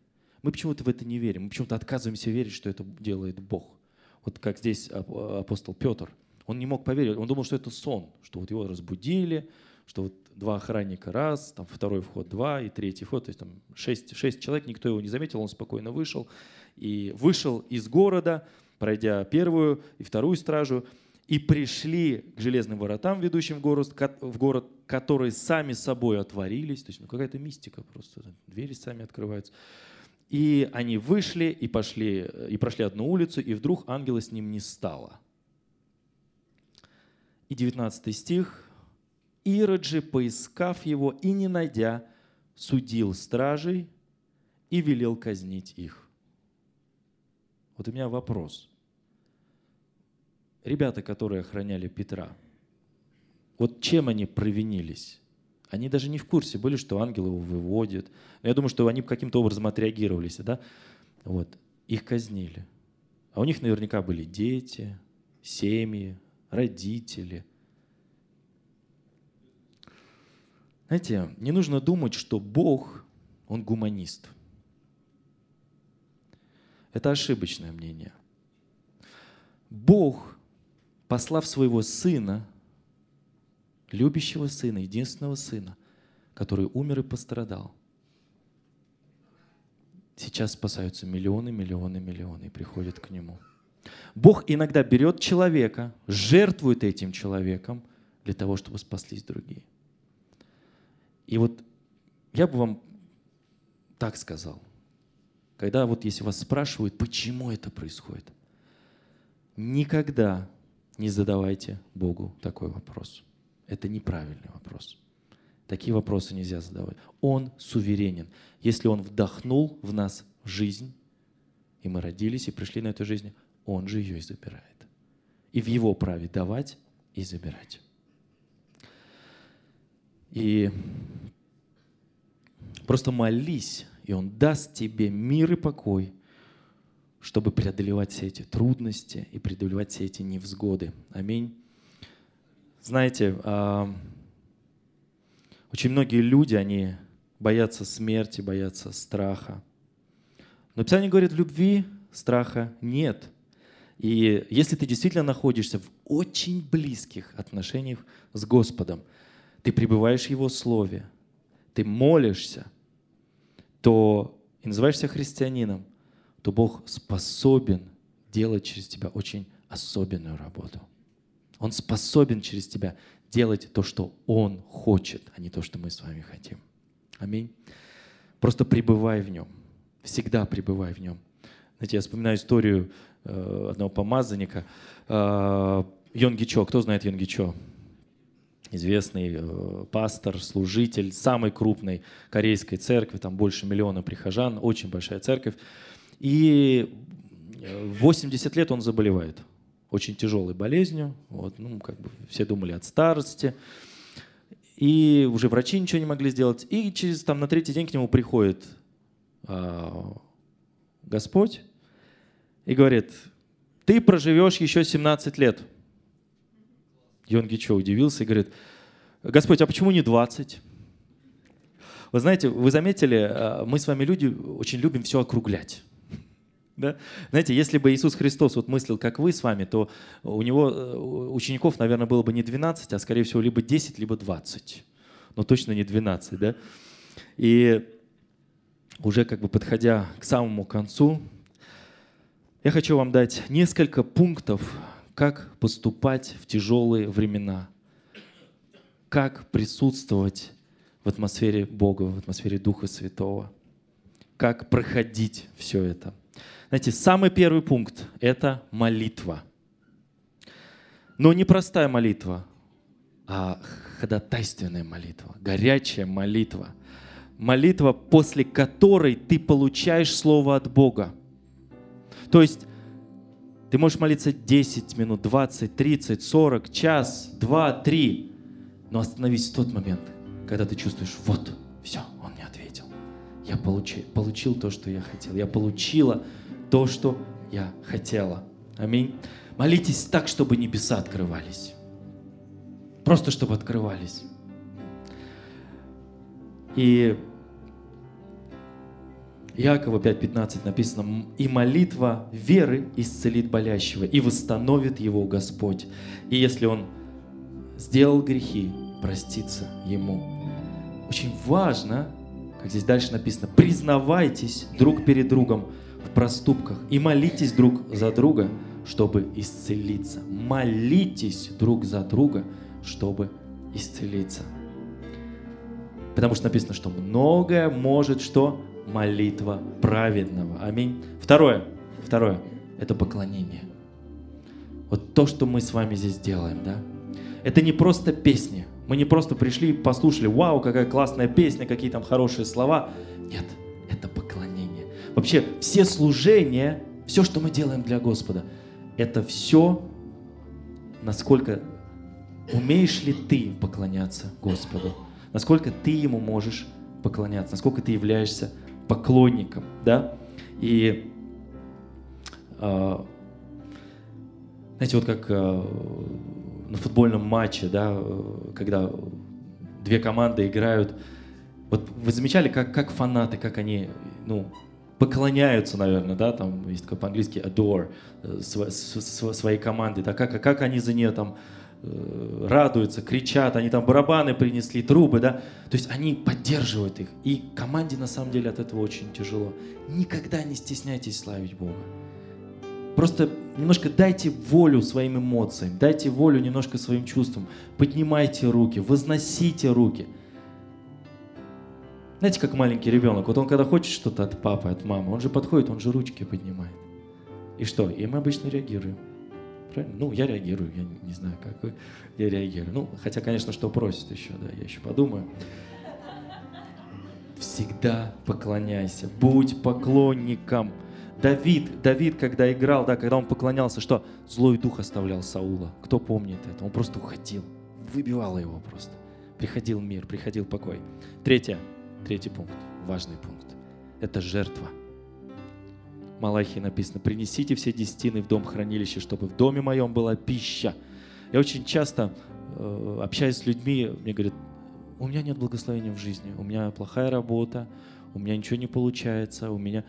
мы 0.43 0.53
почему-то 0.53 0.85
в 0.85 0.89
это 0.89 1.05
не 1.05 1.19
верим. 1.19 1.43
Мы 1.43 1.49
почему-то 1.49 1.75
отказываемся 1.75 2.31
верить, 2.31 2.53
что 2.53 2.71
это 2.71 2.85
делает 3.01 3.41
Бог. 3.41 3.81
Вот 4.25 4.39
как 4.39 4.59
здесь 4.59 4.89
апостол 4.91 5.75
Петр. 5.75 6.09
Он 6.47 6.61
не 6.61 6.67
мог 6.67 6.85
поверить. 6.85 7.17
Он 7.17 7.27
думал, 7.27 7.43
что 7.43 7.57
это 7.57 7.71
сон, 7.71 8.13
что 8.23 8.39
вот 8.39 8.49
его 8.53 8.69
разбудили, 8.69 9.51
что 9.87 10.05
вот 10.05 10.15
два 10.37 10.55
охранника 10.55 11.11
раз, 11.11 11.53
там 11.53 11.67
второй 11.67 12.01
вход 12.01 12.29
два 12.29 12.63
и 12.63 12.71
третий 12.71 13.05
вход, 13.05 13.25
то 13.25 13.31
есть 13.31 13.41
там 13.41 13.61
шесть, 13.75 14.15
шесть 14.15 14.41
человек, 14.41 14.69
никто 14.69 14.89
его 14.89 15.01
не 15.01 15.09
заметил, 15.09 15.41
он 15.41 15.49
спокойно 15.49 15.91
вышел. 15.91 16.29
И 16.77 17.13
вышел 17.17 17.59
из 17.59 17.89
города, 17.89 18.47
пройдя 18.79 19.25
первую 19.25 19.83
и 19.99 20.05
вторую 20.05 20.37
стражу, 20.37 20.87
и 21.29 21.39
пришли 21.39 22.33
к 22.37 22.41
железным 22.41 22.79
воротам, 22.79 23.21
ведущим 23.21 23.57
в 23.57 23.61
город, 23.61 23.95
в 24.21 24.39
город 24.39 24.67
которые 24.87 25.31
сами 25.31 25.73
собой 25.73 26.21
отворились. 26.21 26.83
То 26.83 26.91
есть 26.91 27.01
ну, 27.01 27.07
какая-то 27.07 27.39
мистика 27.39 27.83
просто. 27.83 28.23
Двери 28.47 28.75
сами 28.75 29.05
открываются. 29.05 29.53
И 30.29 30.69
они 30.73 30.99
вышли 30.99 31.45
и 31.45 31.69
пошли, 31.69 32.29
и 32.49 32.57
прошли 32.57 32.85
одну 32.85 33.11
улицу, 33.11 33.41
и 33.41 33.55
вдруг 33.55 33.85
ангела 33.89 34.21
с 34.21 34.33
ним 34.33 34.51
не 34.51 34.61
стало. 34.61 35.19
И 37.49 37.55
19 37.55 38.15
стих. 38.15 38.69
Ирод 39.45 39.85
же, 39.85 40.03
поискав 40.03 40.85
его 40.87 41.13
и 41.23 41.33
не 41.33 41.49
найдя, 41.49 42.07
судил 42.55 43.15
стражей 43.15 43.89
и 44.71 44.81
велел 44.81 45.17
казнить 45.17 45.75
их. 45.77 46.07
Вот 47.77 47.89
у 47.89 47.93
меня 47.93 48.09
вопрос– 48.09 48.69
ребята, 50.65 51.03
которые 51.03 51.41
охраняли 51.41 51.89
Петра, 51.89 52.37
вот 53.59 53.81
чем 53.81 54.09
они 54.09 54.27
провинились? 54.27 55.21
Они 55.71 55.89
даже 55.89 56.11
не 56.11 56.19
в 56.19 56.27
курсе 56.27 56.59
были, 56.59 56.77
что 56.77 57.01
ангел 57.01 57.27
его 57.27 57.39
выводит. 57.39 58.11
Но 58.43 58.49
я 58.49 58.55
думаю, 58.55 58.69
что 58.69 58.87
они 58.89 59.01
каким-то 59.01 59.41
образом 59.41 59.67
отреагировались. 59.67 60.37
Да? 60.37 60.61
Вот. 61.25 61.57
Их 61.89 62.05
казнили. 62.05 62.67
А 63.33 63.41
у 63.41 63.45
них 63.45 63.63
наверняка 63.63 64.03
были 64.03 64.25
дети, 64.25 64.99
семьи, 65.43 66.19
родители. 66.51 67.45
Знаете, 70.89 71.35
не 71.39 71.53
нужно 71.53 71.81
думать, 71.81 72.13
что 72.13 72.39
Бог, 72.39 73.05
Он 73.49 73.65
гуманист. 73.65 74.29
Это 76.93 77.11
ошибочное 77.11 77.73
мнение. 77.73 78.13
Бог 79.71 80.37
послав 81.13 81.47
своего 81.47 81.83
сына, 81.83 82.43
любящего 83.91 84.47
сына, 84.47 84.79
единственного 84.79 85.35
сына, 85.35 85.77
который 86.33 86.71
умер 86.73 87.01
и 87.01 87.03
пострадал. 87.03 87.75
Сейчас 90.17 90.53
спасаются 90.53 91.05
миллионы, 91.05 91.53
миллионы, 91.53 92.01
миллионы 92.01 92.47
и 92.47 92.49
приходят 92.49 92.99
к 92.99 93.11
нему. 93.11 93.39
Бог 94.15 94.45
иногда 94.47 94.83
берет 94.83 95.21
человека, 95.21 95.95
жертвует 96.07 96.83
этим 96.83 97.13
человеком 97.13 97.83
для 98.25 98.33
того, 98.33 98.57
чтобы 98.57 98.79
спаслись 98.79 99.23
другие. 99.23 99.65
И 101.27 101.37
вот 101.37 101.63
я 102.33 102.47
бы 102.47 102.57
вам 102.57 102.81
так 103.99 104.17
сказал, 104.17 104.63
когда 105.59 105.85
вот 105.85 106.07
если 106.07 106.25
вас 106.25 106.41
спрашивают, 106.41 106.97
почему 106.97 107.51
это 107.51 107.71
происходит, 107.71 108.33
никогда 109.59 110.49
не 110.99 111.09
задавайте 111.09 111.81
Богу 111.95 112.35
такой 112.41 112.69
вопрос. 112.69 113.25
Это 113.67 113.89
неправильный 113.89 114.51
вопрос. 114.53 114.99
Такие 115.67 115.95
вопросы 115.95 116.35
нельзя 116.35 116.61
задавать. 116.61 116.97
Он 117.21 117.51
суверенен. 117.57 118.29
Если 118.61 118.89
Он 118.89 119.01
вдохнул 119.01 119.79
в 119.83 119.93
нас 119.93 120.25
жизнь, 120.45 120.93
и 121.83 121.89
мы 121.89 122.01
родились 122.01 122.49
и 122.49 122.51
пришли 122.51 122.83
на 122.83 122.89
эту 122.89 123.05
жизнь, 123.05 123.33
Он 123.65 123.89
же 123.89 124.01
ее 124.01 124.19
и 124.19 124.21
забирает. 124.21 124.65
И 125.53 125.63
в 125.63 125.67
Его 125.67 125.95
праве 125.95 126.29
давать 126.29 126.79
и 127.15 127.23
забирать. 127.23 127.81
И 130.31 130.71
просто 132.87 133.13
молись, 133.13 133.87
и 134.05 134.13
Он 134.13 134.31
даст 134.39 134.75
тебе 134.75 135.11
мир 135.11 135.53
и 135.53 135.57
покой, 135.57 136.13
чтобы 137.23 137.53
преодолевать 137.53 138.11
все 138.11 138.27
эти 138.27 138.43
трудности 138.43 139.29
и 139.31 139.39
преодолевать 139.39 139.93
все 139.93 140.07
эти 140.07 140.23
невзгоды. 140.23 140.93
Аминь. 141.13 141.57
Знаете, 142.83 143.39
а, 143.45 143.95
очень 145.73 145.91
многие 145.91 146.21
люди, 146.21 146.57
они 146.57 146.97
боятся 147.39 147.85
смерти, 147.85 148.41
боятся 148.41 148.91
страха. 148.91 149.63
Но 150.75 150.83
Писание 150.83 151.09
говорит, 151.09 151.31
любви, 151.33 151.85
страха 152.11 152.73
нет. 152.81 153.31
И 153.99 154.45
если 154.51 154.75
ты 154.75 154.85
действительно 154.85 155.23
находишься 155.23 155.79
в 155.79 155.89
очень 156.05 156.69
близких 156.69 157.33
отношениях 157.37 158.05
с 158.33 158.45
Господом, 158.45 159.01
ты 159.63 159.71
пребываешь 159.71 160.27
в 160.27 160.31
Его 160.31 160.49
Слове, 160.49 161.09
ты 161.73 161.85
молишься, 161.85 162.67
то 163.81 164.37
и 164.63 164.69
называешься 164.69 165.07
христианином, 165.07 165.87
то 166.43 166.53
Бог 166.53 166.83
способен 166.87 167.83
делать 168.33 168.65
через 168.65 168.89
тебя 168.89 169.09
очень 169.09 169.47
особенную 169.69 170.37
работу. 170.37 170.81
Он 171.59 171.73
способен 171.73 172.41
через 172.41 172.67
тебя 172.67 172.97
делать 173.31 173.73
то, 173.73 173.83
что 173.83 174.13
Он 174.27 174.63
хочет, 174.69 175.23
а 175.37 175.41
не 175.41 175.49
то, 175.49 175.63
что 175.63 175.79
мы 175.79 175.91
с 175.91 176.03
вами 176.03 176.21
хотим. 176.21 176.59
Аминь. 177.19 177.51
Просто 178.41 178.65
пребывай 178.65 179.23
в 179.23 179.31
Нем. 179.31 179.49
Всегда 180.03 180.45
пребывай 180.45 180.93
в 180.93 180.99
Нем. 180.99 181.19
Знаете, 181.79 181.97
я 181.97 182.01
вспоминаю 182.01 182.37
историю 182.37 182.91
э, 183.25 183.69
одного 183.71 183.89
помазанника. 183.89 184.65
Э, 185.09 185.85
Йонги 186.13 186.45
Чо. 186.45 186.67
Кто 186.67 186.81
знает 186.83 187.05
Йонги 187.05 187.25
Чо? 187.25 187.55
Известный 188.73 189.37
э, 189.39 189.85
пастор, 189.91 190.43
служитель 190.43 191.13
самой 191.13 191.53
крупной 191.53 192.03
корейской 192.31 192.77
церкви. 192.77 193.19
Там 193.19 193.37
больше 193.37 193.67
миллиона 193.67 194.03
прихожан. 194.03 194.59
Очень 194.61 194.91
большая 194.91 195.21
церковь. 195.21 195.55
И 196.23 196.89
в 197.91 197.99
80 197.99 198.55
лет 198.55 198.71
он 198.71 198.81
заболевает 198.81 199.43
очень 199.91 200.15
тяжелой 200.15 200.55
болезнью. 200.55 201.17
Вот, 201.29 201.59
ну, 201.59 201.81
как 201.81 202.01
бы 202.01 202.11
все 202.29 202.45
думали 202.45 202.71
от 202.71 202.85
старости. 202.85 203.57
И 204.77 205.29
уже 205.29 205.49
врачи 205.49 205.81
ничего 205.81 205.99
не 205.99 206.07
могли 206.07 206.31
сделать. 206.31 206.65
И 206.71 206.93
через 206.93 207.25
там 207.25 207.41
на 207.41 207.49
третий 207.49 207.73
день 207.73 207.89
к 207.89 207.93
нему 207.93 208.07
приходит 208.07 208.65
а, 209.49 210.17
Господь 211.03 211.63
и 212.67 212.75
говорит, 212.77 213.11
ты 213.85 214.01
проживешь 214.01 214.59
еще 214.59 214.85
17 214.85 215.39
лет. 215.39 215.61
Йонги 217.27 217.57
Чо 217.57 217.75
удивился 217.75 218.23
и 218.23 218.27
говорит, 218.27 218.53
Господь, 219.25 219.61
а 219.61 219.67
почему 219.67 219.91
не 219.91 220.03
20? 220.03 220.61
Вы 222.13 222.21
знаете, 222.21 222.49
вы 222.49 222.71
заметили, 222.71 223.29
а, 223.29 223.65
мы 223.65 223.81
с 223.81 223.89
вами 223.89 224.05
люди 224.05 224.27
очень 224.27 224.79
любим 224.79 225.03
все 225.03 225.19
округлять. 225.19 225.83
Да? 226.83 226.97
Знаете, 227.31 227.55
если 227.55 227.79
бы 227.79 227.95
Иисус 227.95 228.15
Христос 228.15 228.57
вот 228.57 228.69
мыслил, 228.69 228.99
как 228.99 229.19
вы 229.19 229.33
с 229.33 229.43
вами, 229.43 229.65
то 229.65 229.89
у 230.23 230.43
него 230.43 230.69
э, 230.69 230.97
учеников, 231.31 231.79
наверное, 231.79 232.07
было 232.07 232.23
бы 232.23 232.33
не 232.33 232.43
12, 232.43 232.93
а 232.93 232.99
скорее 232.99 233.23
всего 233.23 233.41
либо 233.41 233.63
10, 233.63 233.99
либо 233.99 234.17
20. 234.17 234.85
Но 235.37 235.45
точно 235.45 235.73
не 235.73 235.85
12. 235.85 236.39
Да? 236.39 236.55
И 237.37 237.89
уже 238.99 239.25
как 239.25 239.41
бы 239.41 239.49
подходя 239.49 240.07
к 240.19 240.25
самому 240.25 240.65
концу, 240.65 241.23
я 242.65 242.73
хочу 242.73 242.97
вам 242.97 243.13
дать 243.13 243.45
несколько 243.49 244.03
пунктов, 244.03 244.61
как 245.15 245.53
поступать 245.61 246.37
в 246.41 246.47
тяжелые 246.47 247.09
времена, 247.09 247.69
как 249.09 249.49
присутствовать 249.51 250.53
в 251.05 251.09
атмосфере 251.09 251.65
Бога, 251.65 252.03
в 252.03 252.19
атмосфере 252.19 252.59
Духа 252.59 252.89
Святого, 252.89 253.53
как 254.37 254.69
проходить 254.69 255.47
все 255.57 255.85
это– 255.85 256.13
знаете, 256.73 256.91
самый 256.91 257.29
первый 257.29 257.61
пункт— 257.61 258.07
это 258.21 258.63
молитва. 258.71 259.43
Но 261.19 261.35
не 261.35 261.45
простая 261.45 261.87
молитва, 261.87 262.47
а 263.27 263.61
ходатайственная 264.01 264.83
молитва, 264.83 265.37
горячая 265.43 266.07
молитва. 266.07 266.69
Молитва, 267.37 267.93
после 267.93 268.45
которой 268.47 269.17
ты 269.17 269.39
получаешь 269.39 270.17
слово 270.17 270.57
от 270.57 270.73
Бога. 270.73 271.13
То 272.31 272.41
есть 272.41 272.67
ты 273.71 273.77
можешь 273.77 274.01
молиться 274.01 274.33
10 274.33 274.97
минут, 274.97 275.21
20, 275.21 275.77
30, 275.77 276.23
40, 276.23 276.73
час, 276.73 277.35
2, 277.39 277.73
3, 277.83 278.33
но 278.91 279.01
остановись 279.01 279.51
в 279.51 279.55
тот 279.57 279.71
момент, 279.75 280.01
когда 280.49 280.65
ты 280.65 280.75
чувствуешь, 280.75 281.17
вот, 281.27 281.55
все, 281.83 282.01
он 282.25 282.35
не 282.35 282.43
ответил. 282.43 282.87
Я 283.45 283.59
получил, 283.59 284.05
получил 284.15 284.55
то, 284.55 284.71
что 284.71 284.89
я 284.89 285.03
хотел. 285.03 285.35
Я 285.35 285.47
получила 285.47 286.25
то, 286.73 286.87
что 286.87 287.19
я 287.51 287.71
хотела. 287.85 288.45
Аминь. 288.79 289.15
Молитесь 289.59 290.05
так, 290.05 290.27
чтобы 290.27 290.57
небеса 290.57 290.97
открывались. 290.97 291.75
Просто 293.05 293.31
чтобы 293.31 293.53
открывались. 293.53 294.23
И 296.75 297.19
Иакова 299.55 299.99
5.15 299.99 300.61
написано, 300.65 301.27
«И 301.37 301.47
молитва 301.47 302.27
веры 302.33 302.89
исцелит 302.97 303.51
болящего, 303.51 304.05
и 304.05 304.21
восстановит 304.21 304.99
его 304.99 305.25
Господь. 305.25 305.87
И 306.31 306.37
если 306.37 306.65
он 306.65 306.87
сделал 307.77 308.23
грехи, 308.23 308.73
простится 309.03 309.69
ему». 309.85 310.49
Очень 311.11 311.35
важно, 311.45 312.11
как 312.63 312.71
здесь 312.71 312.85
дальше 312.85 313.13
написано, 313.13 313.47
признавайтесь 313.55 314.69
друг 314.79 315.05
перед 315.05 315.29
другом 315.29 315.67
в 316.05 316.11
проступках 316.11 316.79
и 316.91 316.99
молитесь 316.99 317.53
друг 317.53 317.83
за 317.95 318.13
друга, 318.13 318.49
чтобы 318.85 319.29
исцелиться. 319.37 320.21
Молитесь 320.29 321.51
друг 321.59 321.85
за 321.85 322.03
друга, 322.03 322.45
чтобы 322.83 323.31
исцелиться. 323.75 324.43
Потому 326.15 326.35
что 326.35 326.45
написано, 326.45 326.75
что 326.75 326.91
многое 326.91 327.71
может 327.71 328.21
что? 328.21 328.61
Молитва 328.93 329.63
праведного. 329.81 330.61
Аминь. 330.61 331.03
Второе. 331.21 331.65
Второе. 332.05 332.41
Это 332.79 332.95
поклонение. 332.95 333.63
Вот 334.91 335.15
то, 335.15 335.27
что 335.27 335.47
мы 335.47 335.61
с 335.61 335.73
вами 335.73 335.95
здесь 335.95 336.19
делаем, 336.19 336.59
да? 336.65 336.77
Это 337.45 337.63
не 337.63 337.73
просто 337.73 338.13
песни. 338.13 338.67
Мы 338.89 338.97
не 338.97 339.05
просто 339.05 339.35
пришли 339.35 339.71
и 339.71 339.73
послушали, 339.73 340.27
вау, 340.27 340.61
какая 340.61 340.85
классная 340.85 341.29
песня, 341.29 341.65
какие 341.65 341.91
там 341.91 342.03
хорошие 342.03 342.45
слова. 342.45 342.91
Нет, 343.31 343.45
это 343.89 344.09
поклонение. 344.09 344.32
Вообще 345.15 345.45
все 345.61 345.85
служения, 345.85 346.83
все, 347.07 347.25
что 347.25 347.41
мы 347.41 347.51
делаем 347.51 347.83
для 347.83 348.01
Господа, 348.01 348.45
это 348.97 349.23
все, 349.23 349.83
насколько 351.03 351.61
умеешь 352.53 353.03
ли 353.03 353.13
ты 353.13 353.53
поклоняться 353.61 354.33
Господу, 354.41 354.95
насколько 355.33 355.71
ты 355.71 355.91
Ему 355.91 356.21
можешь 356.21 356.67
поклоняться, 357.03 357.53
насколько 357.53 357.83
ты 357.83 357.93
являешься 357.93 358.53
поклонником, 358.89 359.65
да? 359.85 360.15
И 360.61 361.11
э, 362.59 363.05
знаете, 364.77 364.97
вот 364.97 365.05
как 365.05 365.27
э, 365.31 365.63
на 366.71 366.77
футбольном 366.77 367.27
матче, 367.27 367.69
да, 367.69 367.97
когда 368.55 368.91
две 369.85 369.99
команды 369.99 370.47
играют, 370.47 370.95
вот 371.71 371.89
вы 371.91 372.13
замечали, 372.13 372.49
как, 372.49 372.75
как 372.75 372.91
фанаты, 372.91 373.37
как 373.37 373.59
они, 373.59 373.91
ну, 374.27 374.47
поклоняются, 375.03 375.77
наверное, 375.77 376.15
да, 376.15 376.31
там 376.31 376.69
есть 376.69 376.85
такое 376.85 376.97
по-английски 376.97 377.41
adore 377.41 377.89
э, 378.23 378.39
св, 378.41 378.73
св, 378.73 379.35
своей 379.35 379.59
команды, 379.59 380.01
да, 380.01 380.13
как, 380.13 380.41
как 380.41 380.63
они 380.63 380.79
за 380.79 380.93
нее 380.93 381.11
там 381.11 381.37
э, 381.83 382.47
радуются, 382.49 383.03
кричат, 383.03 383.57
они 383.57 383.69
там 383.69 383.85
барабаны 383.85 384.33
принесли, 384.33 384.81
трубы, 384.81 385.19
да, 385.19 385.33
то 385.71 385.77
есть 385.77 385.91
они 385.91 386.15
поддерживают 386.15 387.01
их. 387.01 387.09
И 387.25 387.43
команде 387.57 387.97
на 387.97 388.07
самом 388.07 388.31
деле 388.31 388.51
от 388.51 388.61
этого 388.61 388.79
очень 388.79 389.13
тяжело. 389.13 389.53
Никогда 389.89 390.45
не 390.45 390.55
стесняйтесь 390.55 391.19
славить 391.19 391.55
Бога. 391.55 391.75
Просто 392.95 393.29
немножко 393.57 393.91
дайте 393.91 394.31
волю 394.31 394.83
своим 394.83 395.19
эмоциям, 395.19 395.79
дайте 395.81 396.11
волю 396.11 396.39
немножко 396.39 396.79
своим 396.79 397.05
чувствам, 397.05 397.49
поднимайте 397.77 398.49
руки, 398.49 398.79
возносите 398.79 399.73
руки– 399.73 400.07
знаете, 402.23 402.39
как 402.39 402.55
маленький 402.55 402.89
ребенок, 402.89 403.27
вот 403.27 403.37
он 403.37 403.49
когда 403.49 403.65
хочет 403.65 403.93
что-то 403.93 404.23
от 404.23 404.41
папы, 404.41 404.69
от 404.69 404.85
мамы, 404.85 405.13
он 405.13 405.21
же 405.21 405.29
подходит, 405.29 405.69
он 405.71 405.81
же 405.81 405.91
ручки 405.91 406.23
поднимает. 406.23 406.71
И 407.59 407.65
что? 407.65 407.91
И 407.91 408.07
мы 408.07 408.19
обычно 408.19 408.47
реагируем. 408.47 408.97
Правильно? 409.75 409.97
Ну, 409.99 410.13
я 410.13 410.29
реагирую, 410.29 410.71
я 410.77 410.85
не, 411.03 411.15
знаю, 411.15 411.35
как 411.43 411.61
вы, 411.65 411.75
я 412.19 412.31
реагирую. 412.31 412.73
Ну, 412.73 412.89
хотя, 413.03 413.21
конечно, 413.21 413.53
что 413.53 413.69
просит 413.69 414.09
еще, 414.13 414.35
да, 414.41 414.47
я 414.57 414.63
еще 414.63 414.79
подумаю. 414.79 415.25
Всегда 417.41 418.15
поклоняйся, 418.25 419.11
будь 419.21 419.61
поклонником. 419.61 420.71
Давид, 421.21 421.83
Давид, 421.83 422.19
когда 422.21 422.53
играл, 422.53 422.87
да, 422.87 422.95
когда 422.95 423.17
он 423.17 423.27
поклонялся, 423.27 423.81
что? 423.81 424.07
Злой 424.29 424.59
дух 424.59 424.79
оставлял 424.79 425.25
Саула. 425.25 425.73
Кто 425.83 425.99
помнит 425.99 426.39
это? 426.55 426.65
Он 426.65 426.71
просто 426.71 427.01
уходил, 427.01 427.43
выбивал 427.93 428.39
его 428.39 428.61
просто. 428.61 428.93
Приходил 429.39 429.81
мир, 429.81 430.07
приходил 430.07 430.45
покой. 430.45 430.79
Третье, 431.25 431.59
третий 432.05 432.31
пункт, 432.31 432.55
важный 432.87 433.17
пункт. 433.17 433.47
Это 434.01 434.21
жертва. 434.21 434.69
Малахии 436.21 436.61
написано, 436.61 437.01
принесите 437.01 437.55
все 437.55 437.73
десятины 437.73 438.23
в 438.23 438.29
дом 438.29 438.45
хранилища, 438.45 439.01
чтобы 439.01 439.27
в 439.27 439.37
доме 439.37 439.61
моем 439.61 439.93
была 439.93 440.15
пища. 440.15 440.75
Я 441.33 441.41
очень 441.41 441.65
часто 441.65 442.15
э, 442.57 443.01
общаюсь 443.03 443.39
с 443.39 443.47
людьми, 443.47 443.91
мне 444.03 444.13
говорят, 444.13 444.35
у 445.01 445.09
меня 445.09 445.23
нет 445.23 445.37
благословения 445.37 445.93
в 445.93 445.99
жизни, 445.99 446.33
у 446.39 446.45
меня 446.45 446.71
плохая 446.71 447.11
работа, 447.11 447.67
у 448.15 448.21
меня 448.21 448.37
ничего 448.37 448.57
не 448.57 448.69
получается, 448.69 449.51
у 449.51 449.59
меня... 449.59 449.85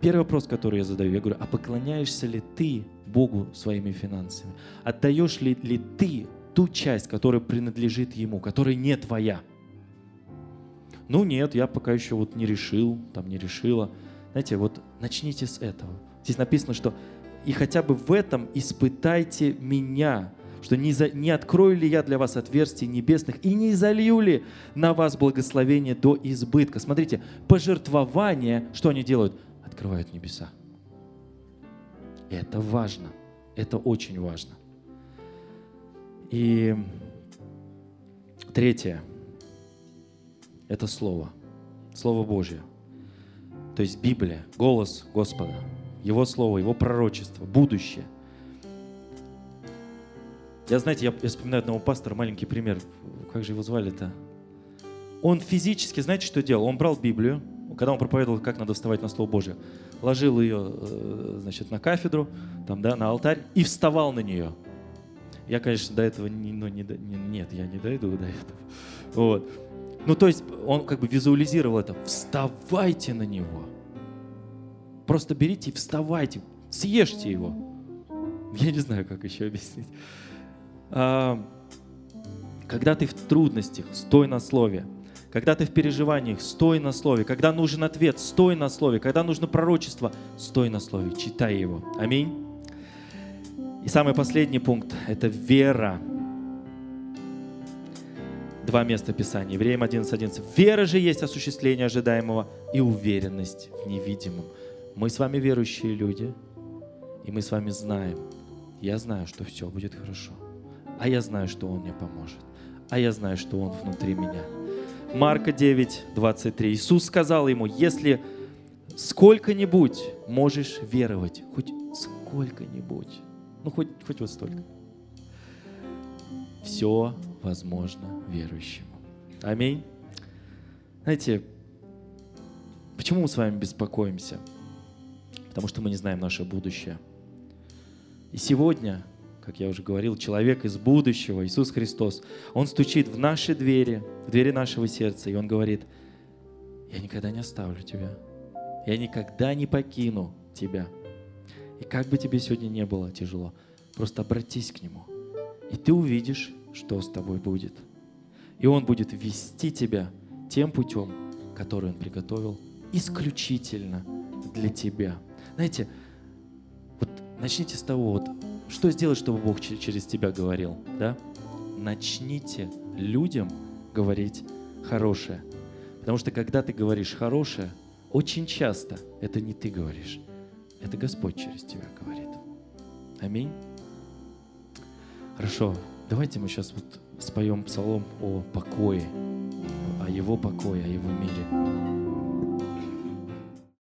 Первый 0.00 0.18
вопрос, 0.18 0.46
который 0.46 0.78
я 0.78 0.84
задаю, 0.84 1.12
я 1.12 1.20
говорю, 1.20 1.36
а 1.40 1.46
поклоняешься 1.46 2.26
ли 2.26 2.42
ты 2.56 2.84
Богу 3.06 3.48
своими 3.54 3.92
финансами? 3.92 4.52
Отдаешь 4.82 5.40
ли, 5.40 5.56
ли 5.62 5.80
ты 5.98 6.26
ту 6.54 6.68
часть, 6.68 7.08
которая 7.08 7.40
принадлежит 7.40 8.14
Ему, 8.14 8.40
которая 8.40 8.74
не 8.74 8.96
твоя? 8.96 9.40
Ну 11.08 11.24
нет, 11.24 11.54
я 11.54 11.66
пока 11.66 11.92
еще 11.92 12.14
вот 12.14 12.34
не 12.34 12.46
решил, 12.46 12.98
там 13.12 13.28
не 13.28 13.38
решила. 13.38 13.90
Знаете, 14.32 14.56
вот 14.56 14.80
начните 15.00 15.46
с 15.46 15.58
этого. 15.58 15.92
Здесь 16.22 16.38
написано, 16.38 16.74
что 16.74 16.94
и 17.44 17.52
хотя 17.52 17.82
бы 17.82 17.94
в 17.94 18.10
этом 18.10 18.48
испытайте 18.54 19.52
меня, 19.52 20.32
что 20.62 20.76
не, 20.76 20.92
за, 20.92 21.10
не 21.10 21.30
открою 21.30 21.76
ли 21.76 21.86
я 21.86 22.02
для 22.02 22.16
вас 22.16 22.36
отверстий 22.36 22.86
небесных 22.86 23.44
и 23.44 23.52
не 23.52 23.74
залью 23.74 24.20
ли 24.20 24.44
на 24.74 24.94
вас 24.94 25.16
благословение 25.16 25.94
до 25.94 26.18
избытка. 26.22 26.78
Смотрите, 26.78 27.22
пожертвование, 27.48 28.68
что 28.72 28.88
они 28.88 29.02
делают? 29.04 29.34
открывают 29.74 30.12
небеса. 30.12 30.50
Это 32.30 32.60
важно. 32.60 33.08
Это 33.56 33.76
очень 33.76 34.20
важно. 34.20 34.54
И 36.30 36.76
третье– 38.52 39.02
это 40.68 40.86
Слово. 40.86 41.30
Слово 41.94 42.24
Божье. 42.24 42.60
То 43.76 43.82
есть 43.82 44.00
Библия, 44.00 44.44
голос 44.56 45.06
Господа, 45.14 45.54
Его 46.02 46.24
Слово, 46.24 46.58
Его 46.58 46.74
пророчество, 46.74 47.44
будущее. 47.44 48.04
Я, 50.68 50.78
знаете, 50.78 51.06
я, 51.06 51.14
я 51.22 51.28
вспоминаю 51.28 51.60
одного 51.60 51.78
пастора, 51.78 52.14
маленький 52.14 52.46
пример. 52.46 52.78
Как 53.32 53.44
же 53.44 53.52
его 53.52 53.62
звали-то? 53.62 54.12
Он 55.22 55.40
физически, 55.40 56.00
знаете, 56.00 56.26
что 56.26 56.42
делал? 56.42 56.64
Он 56.64 56.78
брал 56.78 56.96
Библию, 56.96 57.42
когда 57.76 57.92
он 57.92 57.98
проповедовал, 57.98 58.38
как 58.38 58.58
надо 58.58 58.74
вставать 58.74 59.02
на 59.02 59.08
Слово 59.08 59.28
Божье, 59.28 59.56
ложил 60.00 60.40
ее, 60.40 60.72
э, 60.72 61.38
значит, 61.42 61.70
на 61.70 61.78
кафедру, 61.78 62.28
там, 62.66 62.80
да, 62.80 62.96
на 62.96 63.08
алтарь 63.08 63.40
и 63.54 63.64
вставал 63.64 64.12
на 64.12 64.20
нее. 64.20 64.52
Я, 65.48 65.60
конечно, 65.60 65.94
до 65.94 66.02
этого 66.02 66.26
не, 66.26 66.52
ну, 66.52 66.68
не, 66.68 66.82
не, 66.82 67.16
нет, 67.16 67.52
я 67.52 67.66
не 67.66 67.78
дойду 67.78 68.10
до 68.16 68.24
этого. 68.24 68.58
Вот. 69.14 69.50
Ну, 70.06 70.14
то 70.14 70.26
есть 70.26 70.44
он 70.66 70.84
как 70.84 71.00
бы 71.00 71.06
визуализировал 71.06 71.78
это. 71.78 71.94
Вставайте 72.04 73.14
на 73.14 73.22
него. 73.22 73.64
Просто 75.06 75.34
берите 75.34 75.70
и 75.70 75.72
вставайте, 75.74 76.40
съешьте 76.70 77.30
его. 77.30 77.54
Я 78.56 78.70
не 78.70 78.78
знаю, 78.78 79.04
как 79.04 79.24
еще 79.24 79.46
объяснить. 79.46 79.88
А, 80.90 81.42
когда 82.66 82.94
ты 82.94 83.06
в 83.06 83.14
трудностях, 83.14 83.86
стой 83.92 84.26
на 84.26 84.40
слове. 84.40 84.86
Когда 85.32 85.56
ты 85.56 85.66
в 85.66 85.70
переживаниях, 85.70 86.40
стой 86.40 86.78
на 86.78 86.92
слове. 86.92 87.24
Когда 87.24 87.52
нужен 87.52 87.82
ответ, 87.82 88.20
стой 88.20 88.54
на 88.54 88.68
слове. 88.68 89.00
Когда 89.00 89.24
нужно 89.24 89.48
пророчество, 89.48 90.12
стой 90.38 90.68
на 90.70 90.78
слове. 90.78 91.12
Читай 91.16 91.56
его. 91.56 91.84
Аминь. 91.98 92.46
И 93.84 93.88
самый 93.88 94.14
последний 94.14 94.60
пункт– 94.60 94.94
это 95.08 95.26
вера. 95.26 96.00
Два 98.66 98.82
места 98.82 99.12
Писания. 99.12 99.54
Евреям 99.54 99.82
11.11. 99.82 100.14
11. 100.14 100.58
Вера 100.58 100.86
же 100.86 100.98
есть 100.98 101.22
осуществление 101.22 101.86
ожидаемого 101.86 102.48
и 102.72 102.80
уверенность 102.80 103.68
в 103.84 103.88
невидимом. 103.88 104.46
Мы 104.94 105.10
с 105.10 105.18
вами 105.18 105.38
верующие 105.38 105.94
люди, 105.94 106.32
и 107.24 107.30
мы 107.30 107.42
с 107.42 107.50
вами 107.50 107.70
знаем. 107.70 108.18
Я 108.80 108.96
знаю, 108.96 109.26
что 109.26 109.44
все 109.44 109.68
будет 109.68 109.94
хорошо. 109.94 110.32
А 110.98 111.08
я 111.08 111.20
знаю, 111.20 111.46
что 111.46 111.68
Он 111.68 111.80
мне 111.80 111.92
поможет. 111.92 112.38
А 112.88 112.98
я 112.98 113.12
знаю, 113.12 113.36
что 113.36 113.60
Он 113.60 113.70
внутри 113.70 114.14
меня. 114.14 114.42
Марка 115.14 115.52
9, 115.52 116.04
23. 116.14 116.72
Иисус 116.72 117.04
сказал 117.04 117.48
ему, 117.48 117.66
если 117.66 118.20
сколько-нибудь 118.96 120.02
можешь 120.26 120.80
веровать, 120.90 121.42
хоть 121.54 121.70
сколько-нибудь, 121.94 123.20
ну 123.62 123.70
хоть, 123.70 123.88
хоть 124.06 124.20
вот 124.20 124.30
столько, 124.30 124.64
все 126.62 127.14
возможно 127.44 128.22
верующему. 128.28 128.88
Аминь. 129.42 129.84
Знаете, 131.04 131.42
почему 132.96 133.20
мы 133.20 133.28
с 133.28 133.36
вами 133.36 133.56
беспокоимся? 133.56 134.38
Потому 135.50 135.68
что 135.68 135.80
мы 135.80 135.90
не 135.90 135.96
знаем 135.96 136.18
наше 136.18 136.44
будущее. 136.44 136.98
И 138.32 138.38
сегодня 138.38 139.04
как 139.44 139.60
я 139.60 139.68
уже 139.68 139.82
говорил, 139.82 140.16
человек 140.16 140.64
из 140.64 140.78
будущего, 140.78 141.44
Иисус 141.44 141.70
Христос, 141.70 142.22
Он 142.54 142.66
стучит 142.66 143.08
в 143.08 143.18
наши 143.18 143.54
двери, 143.54 144.02
в 144.26 144.30
двери 144.30 144.52
нашего 144.52 144.88
сердца, 144.88 145.28
и 145.28 145.34
Он 145.34 145.46
говорит, 145.46 145.82
я 146.90 146.98
никогда 146.98 147.30
не 147.30 147.40
оставлю 147.40 147.82
тебя, 147.82 148.16
я 148.86 148.96
никогда 148.96 149.54
не 149.54 149.66
покину 149.66 150.32
тебя. 150.54 150.86
И 151.80 151.84
как 151.84 152.06
бы 152.06 152.16
тебе 152.16 152.38
сегодня 152.38 152.68
не 152.68 152.86
было 152.86 153.10
тяжело, 153.10 153.52
просто 153.94 154.22
обратись 154.22 154.72
к 154.72 154.80
Нему, 154.80 155.04
и 155.70 155.76
ты 155.76 155.92
увидишь, 155.92 156.50
что 156.74 157.00
с 157.00 157.08
тобой 157.08 157.38
будет. 157.38 157.72
И 158.58 158.66
Он 158.66 158.84
будет 158.84 159.12
вести 159.12 159.70
тебя 159.70 160.10
тем 160.50 160.70
путем, 160.70 161.10
который 161.56 161.90
Он 161.90 161.96
приготовил 161.96 162.58
исключительно 162.92 164.04
для 164.54 164.68
тебя. 164.68 165.16
Знаете, 165.54 165.88
вот 167.00 167.08
начните 167.40 167.76
с 167.76 167.82
того, 167.82 168.12
вот 168.12 168.28
что 168.68 168.90
сделать, 168.90 169.18
чтобы 169.18 169.38
Бог 169.38 169.60
через 169.60 170.04
тебя 170.06 170.30
говорил? 170.30 170.76
Да? 170.98 171.16
Начните 171.78 172.70
людям 172.96 173.50
говорить 173.94 174.44
хорошее. 174.84 175.42
Потому 176.00 176.18
что 176.18 176.30
когда 176.30 176.62
ты 176.62 176.72
говоришь 176.72 177.14
хорошее, 177.14 177.70
очень 178.10 178.46
часто 178.46 178.98
это 179.20 179.40
не 179.40 179.54
ты 179.54 179.70
говоришь, 179.70 180.20
это 180.80 180.96
Господь 180.96 181.36
через 181.36 181.62
тебя 181.64 181.88
говорит. 182.00 182.28
Аминь. 183.20 183.50
Хорошо, 185.36 185.74
давайте 186.14 186.38
мы 186.38 186.46
сейчас 186.46 186.72
вот 186.72 186.84
споем 187.18 187.64
псалом 187.64 188.04
о 188.22 188.40
покое, 188.52 189.02
о 190.00 190.08
Его 190.08 190.36
покое, 190.36 190.84
о 190.84 190.86
Его 190.86 191.10
мире. 191.10 191.63